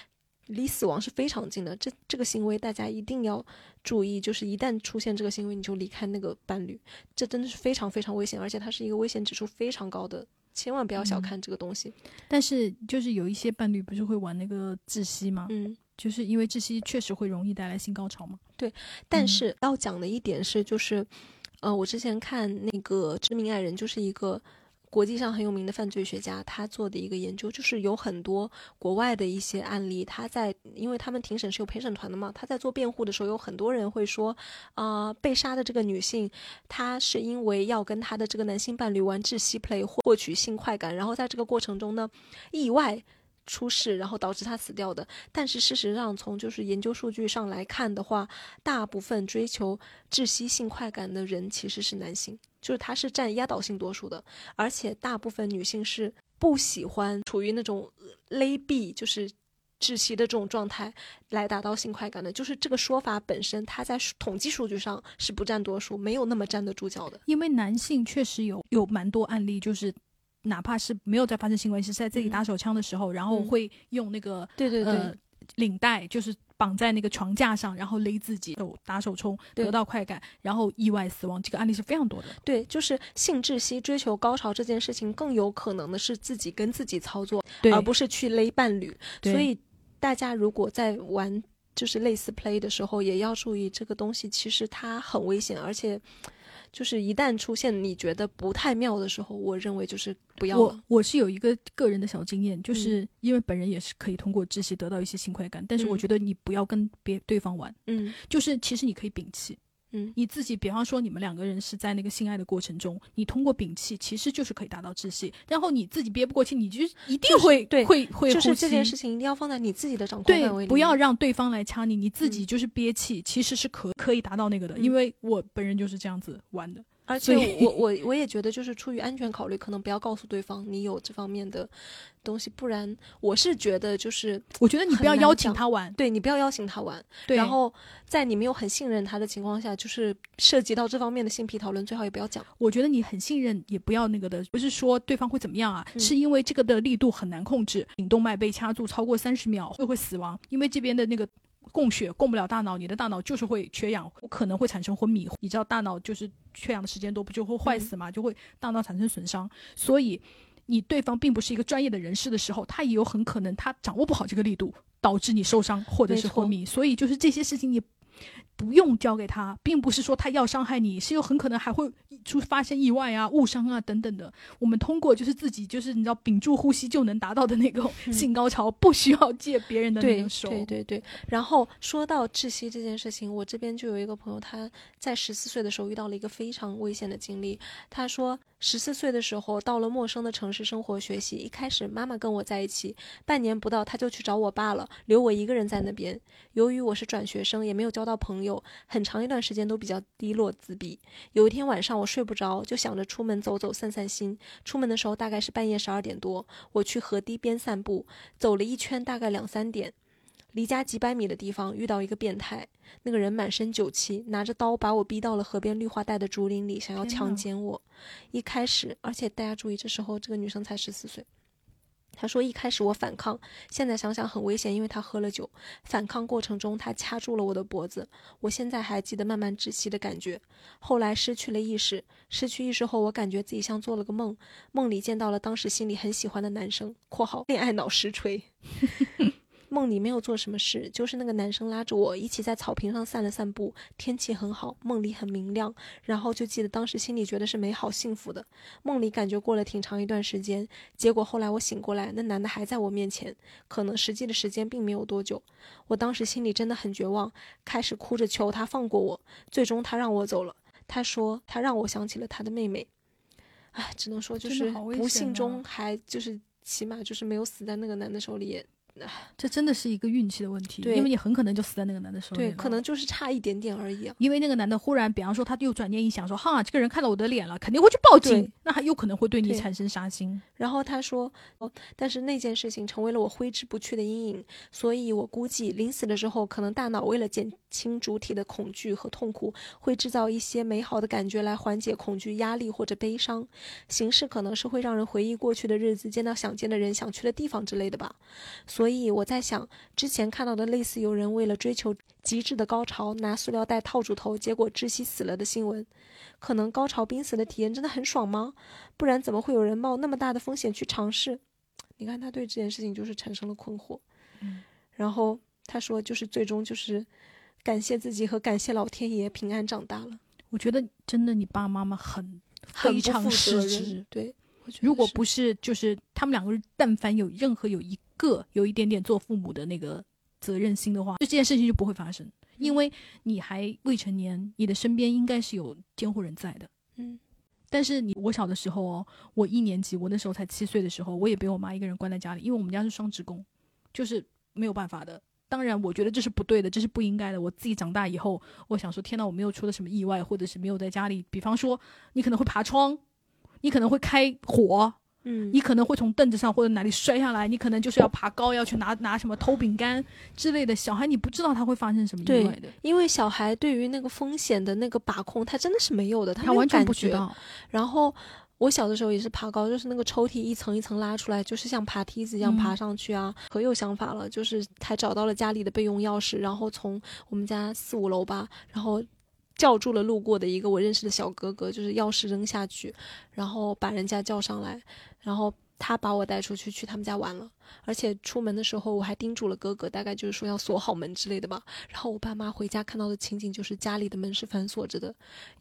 [0.47, 1.75] 离死亡是非常近的。
[1.75, 3.45] 这这个行为大家一定要
[3.83, 6.79] 注意，就是一旦出现这个行为，你就离开那个伴侣，
[7.15, 11.93] 这真的是非常非常危险，而且它是一个危险指数非常高的，千万不要小嗯看这个东西。
[12.29, 15.47] 但是就是有一些伴侣不是会玩那个窒息吗？
[15.49, 18.37] 嗯，就是因为窒息确实会容易带来性高潮嘛。
[18.55, 18.71] 对
[19.09, 21.05] 但嗯是要讲的一点是，就是，
[21.59, 24.41] 呃，我之前看那个《知名爱人》，就是一个
[24.89, 34.35] 国际上很有名的犯罪学家，他做的一个研究，就是有很多国外的一些案例，他在因为他们庭审是有陪审团的嘛，他在做辩护的时候，有很多人会说，
[34.75, 36.29] 啊、被杀的这个女性，
[36.69, 42.09] 她是因为要跟她的这个男性伴侣玩窒息 play 获取性快感，然后在这个过程中呢，
[42.51, 43.03] 意外。
[43.47, 45.07] 出事，然后导致他死掉的。
[45.31, 48.27] 但是事实上，从就是研究数据上来看的话，
[48.61, 49.79] 大部分追求
[50.11, 54.23] 窒息性快感的人其实是男性，就是他是占压倒性多数的。
[54.55, 57.91] 而且大部分女性是不喜欢处于那种
[58.29, 59.27] 勒毙，就是
[59.79, 60.93] 窒息的这种状态
[61.29, 62.31] 来达到性快感的。
[62.31, 67.19] 就是这个说法本身，它在统计数据上是不占多数，没有那么站得住脚的。
[67.25, 69.93] 因为男性确实有有蛮多案例，就是
[70.47, 75.13] 哪怕是没有在发生性关系，是在自己嗯打手枪的时候，然后嗯会用那个对对对，呃
[75.55, 81.41] 领带，就是绑在那个床架上，然后勒自己手打手冲，得到快感，然后意外死亡。
[81.41, 82.27] 这个案例是非常多的。
[82.43, 88.93] 对，就是性窒息、追求高潮这件事情，更有可能的是自己跟自己操作，对而不是去勒伴侣。
[89.23, 89.57] 所以
[89.99, 91.41] 大家如果在玩
[91.75, 95.99] 就是类似 play 的时候，也要注意这个东西，其实它很危险，而且
[96.71, 100.83] 就是一旦出现你觉得不太妙的时候，我认为就是不要我了。
[100.87, 109.57] 我是有一个个人的小经验，嗯就是因为本人也是可以通过窒息得到一些轻快感，但是我嗯觉得你不要跟别对方玩，嗯就是其实你可以摒弃。
[109.91, 115.33] 嗯你自己，比方说你们两个人是在那个性爱的过程中，你通过摒弃，其实就是可以达到窒息。
[115.47, 120.97] 然后你自己憋不过气，你就一定就是会、对会会就是这件事情一定要放在你自己的掌控范围对，里，不要。
[120.97, 124.75] 让对方来掐你，你自己嗯就是憋气，其实是可可以达到那个的。
[124.79, 126.83] 嗯因为我本人就是这样子玩的。
[127.07, 131.67] 而且我我 我也觉得，就是出于安全考虑，可能不要告诉对方你有这方面的
[132.23, 137.73] 东西，不然我是觉得就是我觉得你不要邀请他玩，对你不要邀请他玩，对，然后
[138.05, 142.45] 在你没有很信任他的情况下，就是涉及到这方面的性癖讨论，最好也不要讲。
[142.57, 151.27] 我觉得你很信任，也不要那个的，不是说对方会怎么样啊，嗯是因为这个的力度很难控制，颈动脉被掐住超过三十秒就会死亡，因为这边的那个。
[151.77, 155.29] 供血供不了大脑，你的大脑就是会缺氧，可能会产生昏迷。
[155.41, 158.09] 你知道大脑就是缺氧的时间多，不就会坏死嘛？
[158.09, 159.47] 就会大脑产生损伤。
[159.75, 160.19] 所以
[160.65, 166.65] 你对方并不是一个专业的人士的时候，他也有很可能他掌握不好这个力度，导致你受伤或者是昏迷。
[166.65, 167.79] 所以就是这些事情你
[168.55, 171.91] 不用交给他，并不是说他要伤害你，是有很可能还会
[172.25, 174.33] 出发生意外啊、误伤啊等等的。
[174.57, 180.49] 我们通过就是自己就是你知道屏住呼吸就能达到的那种嗯 性高潮，不需要借别人的那对个手。
[180.49, 181.03] 对对对。
[181.27, 187.59] 然后说到窒息这件事情，我这边就有一个朋友，他在十四岁的时候遇到了一个非常危险的经历。
[187.91, 196.19] 他说，十四岁的时候到了陌生的城市生活学习，一开始妈妈跟我在一起，半年不到他就去找我爸了，留我一个人在那边。
[196.53, 200.97] 由于我是转学生，也没有交到朋友，很长一段时间都比较低落自闭。
[201.33, 204.39] 有一天晚上我睡不着，就想着出门走走散散心。
[204.63, 208.05] 出门的时候大概是半夜十二点多，我去河堤边散步，
[208.39, 209.93] 走了一圈大概两三点。
[210.53, 212.67] 离家几百米的地方遇到一个变态，
[213.03, 217.81] 那个人满身酒气，拿着刀把我逼到了河边绿化带的竹林里，想要天强呐奸我。
[218.31, 221.23] 一开始，而且大家注意，这时候这个女生才十四岁。
[222.19, 223.39] 他说一开始我反抗，
[223.69, 225.47] 现在想想很危险，因为他喝了酒。
[225.83, 228.09] 反抗过程中，他掐住了我的脖子，
[228.39, 230.41] 我现在还记得慢慢窒息的感觉。
[230.79, 234.35] 后来失去了意识，失去意识后，我感觉自己像做了个梦，
[234.71, 238.41] 梦里见到了当时心里很喜欢的男生（括号恋爱脑实锤）。
[239.69, 248.45] 梦里没有做什么事，就是那个男生拉着我一起在草坪上散了散步，天气很好，梦里很明亮，然后就记得当时心里觉得是美好幸福的。
[248.83, 253.35] 梦里感觉过了挺长一段时间，结果后来我醒过来，那男的还在我面前，
[253.67, 255.41] 可能实际的时间并没有多久。
[255.87, 257.31] 我当时心里真的很绝望，
[257.65, 260.55] 开始哭着求他放过我，最终他让我走了。
[260.87, 262.87] 他说他让我想起了他的妹妹，
[263.71, 268.65] 唉，只能说就是不幸中还就是起码就是没有死在那个男的手里也，
[269.37, 274.15] 这真的是一个运气的问题，对因为你很可能就死在那个男的手里对，可能就是差一点点而已啊。
[274.17, 280.41] 因为那个男的忽然，比方说他又转念一想说，哈，这个人看到我的脸了，肯定会去报警，那还有可能会对你产生杀心。
[280.55, 293.47] 然后他说，哦，但是那件事情成为了我挥之不去的阴影，所以我估计临死的时候，可能大脑为了减轻主体的恐惧和痛苦，会制造一些美好的感觉来缓解恐惧、压力或者悲伤。
[293.87, 298.15] 形式可能是会让人回忆过去的日子，见到想见的人、想去的地方之类的吧。
[298.65, 305.85] 所以我在想，之前看到的类似有人为了追求极致的高潮，拿塑料袋套住头，结果窒息死了的新闻。
[306.39, 308.53] 可能高潮濒死的体验真的很爽吗？
[308.95, 311.39] 不然怎么会有人冒那么大的风险去尝试？
[311.97, 313.99] 你看他对这件事情就是产生了困惑，
[314.41, 317.03] 嗯然后他说就是最终就是
[317.63, 320.19] 感谢自己和感谢老天爷平安长大了，
[320.51, 324.05] 我觉得真的，你爸爸妈妈很非常失责职任。。
[324.09, 324.35] 对，
[324.79, 330.03] 如果不是，就是他们两个人，但凡有任何有一个有一点点做父母的那个
[330.41, 332.91] 责任心的话，就这件事情就不会发生，因为
[333.23, 336.67] 你还未成年，你的身边应该是有监护人在的。
[336.97, 337.17] 嗯
[337.69, 343.45] 但是你我小的时候哦，我一年级，我那时候才七岁的时候，我也被我妈一个人关在家里，因为我们家是双职工，
[343.93, 345.21] 就是没有办法的。
[345.49, 347.41] 当然，我觉得这是不对的，这是不应该的。
[347.41, 351.77] 我自己长大以后，我想说，天呐，我没有出了什么意外，或者是没有在家里，比方说
[352.13, 352.97] 你可能会爬窗，
[353.59, 354.93] 你可能会开火，
[355.29, 360.03] 嗯你可能会从凳子上或者哪里摔下来，你可能就是要爬高，要去拿拿什么偷饼干
[360.37, 360.73] 之类的。
[360.73, 366.85] 小孩你不知道他会发生什么意外的，因为小孩对于那个风险的那个把控，他真的是没有的，他他完全。
[366.85, 367.35] 不知道。
[367.69, 368.13] 然后
[368.57, 373.35] 我小的时候也是爬高，就是那个抽屉一层一层拉出来，就是像爬梯子一样嗯爬上去啊。
[373.49, 379.03] 可有想法了，就是还找到了家里的备用钥匙，然后从我们家四五楼吧，然后。
[379.57, 382.93] 叫住了路过的一个我认识的小哥哥，就是钥匙扔下去，
[383.31, 384.79] 然后把人家叫上来，
[385.27, 387.49] 然后他把我带出去去他们家玩了。
[387.83, 391.61] 而且出门的时候我还叮嘱了哥哥，大概就是说要锁好门之类的吧。
[391.89, 395.13] 然后我爸妈回家看到的情景就是家里的门是反锁着的，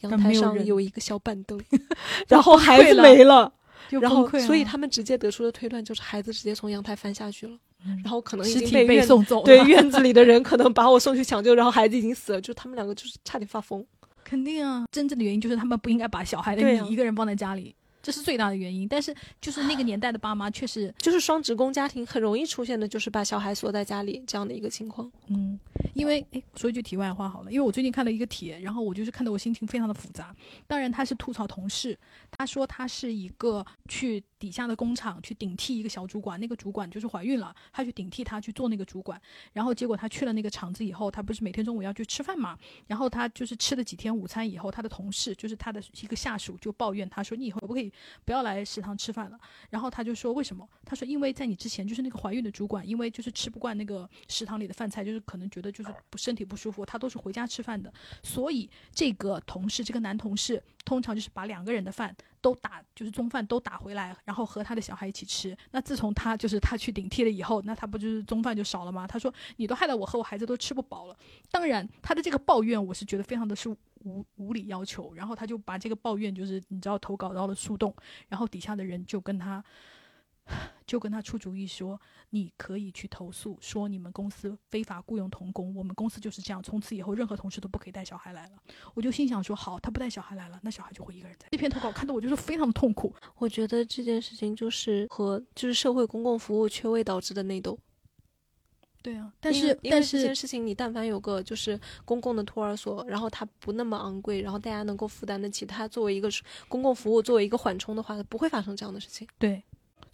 [0.02, 1.60] 阳台上有一个小板凳，
[2.28, 3.52] 然后孩子没了。
[3.88, 13.84] 就然后所以他们直接得出的推断就是孩子直接从阳台翻下去了，嗯然后可能已经被送走了，对院子里的人可能把我送去抢救，然后孩子已经死了，就他们两个就是差点发疯。
[14.24, 18.86] 肯定啊，真正的原因就是他们不应该把小孩的你一个人放在家里，这是最大的原因。
[18.86, 25.10] 但是就是那个年代的爸妈确实，就是双职工家庭很容易出现的，就是把小孩锁在家里这样的一个情况。
[25.26, 25.58] 嗯，
[25.92, 30.32] 因为诶，说一句题外话好了，因为我最近看了一个帖，然后我就是看得我心情非常的复杂。
[30.68, 31.98] 当然他是吐槽同事，
[32.30, 39.20] 他说他是一个去底下的工厂去顶替一个小主管，那个主管就是怀孕了，他去顶替他去做那个主管，
[39.52, 47.90] 然后结果他去了那个厂子以后，他不是每天中午要去吃饭嘛，然后他就是吃了几天午餐以后，他的同事就是他的一个下属就抱怨他说：“你以后可不可以
[48.24, 49.38] 不要来食堂吃饭了？”
[49.70, 57.92] 然后他就说：“为什么？”他说：“因为在你之前，就是那个怀孕的主管，因为就是吃不惯那个食堂里的饭菜，就是可能觉得就是不身体不舒服，他都是回家吃饭的。
[58.22, 62.14] 所以这个同事，这个男同事，通常就是把两个人的饭
[62.46, 65.56] 都打，就是中饭都打回来，然后和他的小孩一起吃。
[65.72, 69.04] 那自从他就是他去顶替了以后，那他不就是中饭就少了吗？
[69.04, 71.16] 他说你都害得我和我孩子都吃不饱了。
[71.50, 73.68] 当然，他的这个抱怨我是觉得非常的是
[74.04, 77.92] 无无理要求，然后他就把这个抱怨就是你知道投稿到了树洞，
[78.28, 79.64] 然后底下的人就跟他。
[80.86, 88.52] 就跟他出主意说，你可以去投诉，说你们公司非法雇佣童工，我们公司就是这样，从此以后任何同事都不可以带小孩来了。
[88.94, 91.48] 我就心想说，好，他不带小孩来了，那小孩就会一个人在。
[91.50, 93.14] 这篇投稿看得我就是非常的痛苦。
[93.36, 97.78] 我觉得这件事情就是和就是社会公共服务缺位导致的内斗。
[99.02, 106.28] 对啊，但是但因为这件事情，你但凡有个就是公共的托儿所，然后它不那么昂贵，然后大家能够负担得起，它作为一个
[106.66, 109.28] 公共服务，作为一个缓冲的话，不会发生这样的事情。
[109.38, 109.62] 对，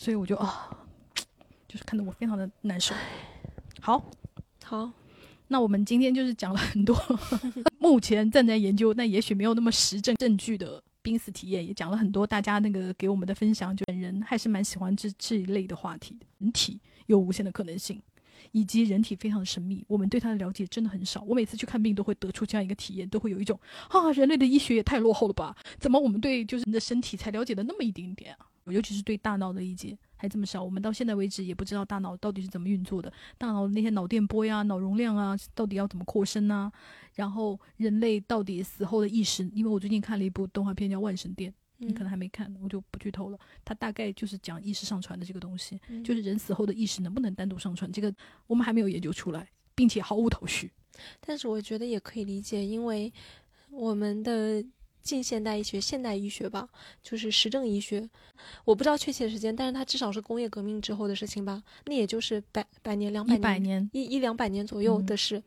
[0.02, 0.68] 所以我就啊，
[1.68, 2.92] 就是看得我非常的难受。
[3.80, 4.04] 好，
[4.64, 4.90] 好，
[5.46, 7.00] 那我们今天就是讲了很多
[7.78, 13.76] 目前正在研究，但也许没有那么实证证据的濒死体验，也讲了很多大家那个给我们的分享。
[13.76, 18.02] 就本人还是蛮喜欢这这一类的话题的，人体有无限的可能性。
[18.50, 21.22] 以及人体非常的神秘，我们对它的了解真的很少。
[21.22, 23.56] 我每次去看病都会得出这样一个体验，都会有一种
[23.88, 25.56] 啊，人类的医学也太落后了吧？
[25.78, 28.48] 怎么我们对就是人的身体才了解的那么一点点啊？
[28.66, 36.70] 尤其是对大脑的理解还这么少，我们到现在为止也不知道大脑到底是怎么运作的，大脑那些脑电波呀、脑容量啊，到底要怎么扩声啊？
[37.14, 43.38] 然后人类到底死后的意识，因为我最近看了一部动画片叫《万神殿》，你可能还没看，我就不剧透了。
[43.64, 48.14] 它大概就是讲意识上传的这个东西，嗯就是人死后的意识能不能单独上传，这个
[48.46, 50.70] 我们还没有研究出来，并且毫无头绪。
[51.20, 53.12] 但是我觉得也可以理解，因为
[53.70, 54.64] 我们的
[55.02, 56.68] 近现代医学、现代医学吧，
[57.02, 58.08] 就是实证医学，
[58.64, 63.88] 我不知道确切时间，但是它至少是工业革命之后的事情吧，那也就是百百年、两百一年。
[63.92, 65.42] 一一两百年左右嗯的事，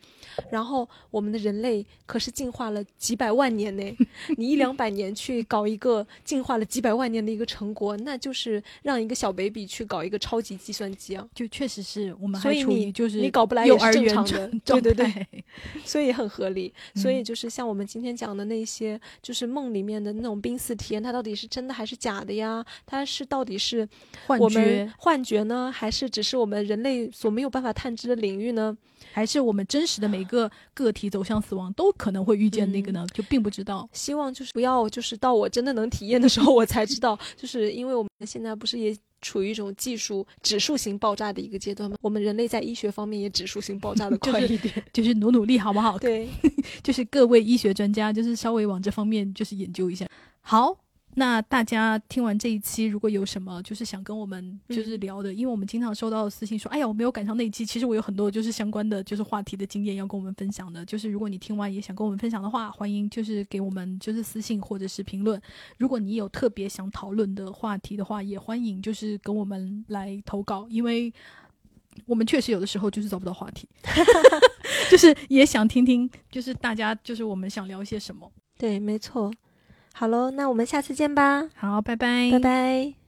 [0.51, 3.97] 然后我们的人类可是进化了几百万年呢。
[4.37, 11.27] 你一两百年去搞一个进化了几百万年的一个成果，那就是让一个小 baby 去搞一个超级计算机啊！
[11.33, 15.43] 就确实是我们所以还处于你就是你搞不来幼也是儿园状正常的，对对对
[15.83, 16.73] 所以很合理。
[16.95, 22.65] 所以嗯就是像我们今天讲的那些，就是梦里面的那种濒死体验，它到底是真的还是假的呀？
[22.85, 23.87] 它是到底是
[24.27, 28.77] 幻我们觉，幻觉呢，还是只是我们人类所没有办法探知的领域呢？
[29.13, 33.05] 还是我们真实的每个个体走向死亡都可能会遇见那个呢？
[33.13, 33.87] 就并不知道。
[33.93, 41.97] 希望就是不要，就是到我真的能体验的时候，我才知道， 就是因为我们现在不是也处于一种技术指数型爆炸的一个阶段吗？
[42.01, 44.83] 我们人类在医学方面也指数型爆炸的快一点。
[44.93, 45.97] 就是努努力好不好？
[45.97, 46.27] 对，
[46.83, 50.05] 就是各位医学专家，就是稍微往这方面就是研究一下。
[50.41, 50.77] 好，
[51.17, 60.85] 那大家听完这一期，如果有什么就是想跟我们就是聊的，因为我们经常收到私信说，哎呀，我没有赶上那一期，其实我有很多就是相关的就是话题的经验要跟我们分享的。
[60.85, 65.41] 就是如果你听完也想跟我们分享的话，欢迎就是给我们就是私信或者是评论。
[65.77, 71.13] 如果你有特别想讨论的话题的话，也欢迎就是跟我们来投稿，因为
[72.05, 73.65] 我们确实有的时候就是找不到话题，
[74.91, 78.29] 就是也想听听，就是大家就是我们想聊些什么。
[78.57, 79.31] 对，没错。
[79.97, 81.47] 好喽，那我们下次见吧。
[81.55, 83.04] 好，拜拜，拜拜。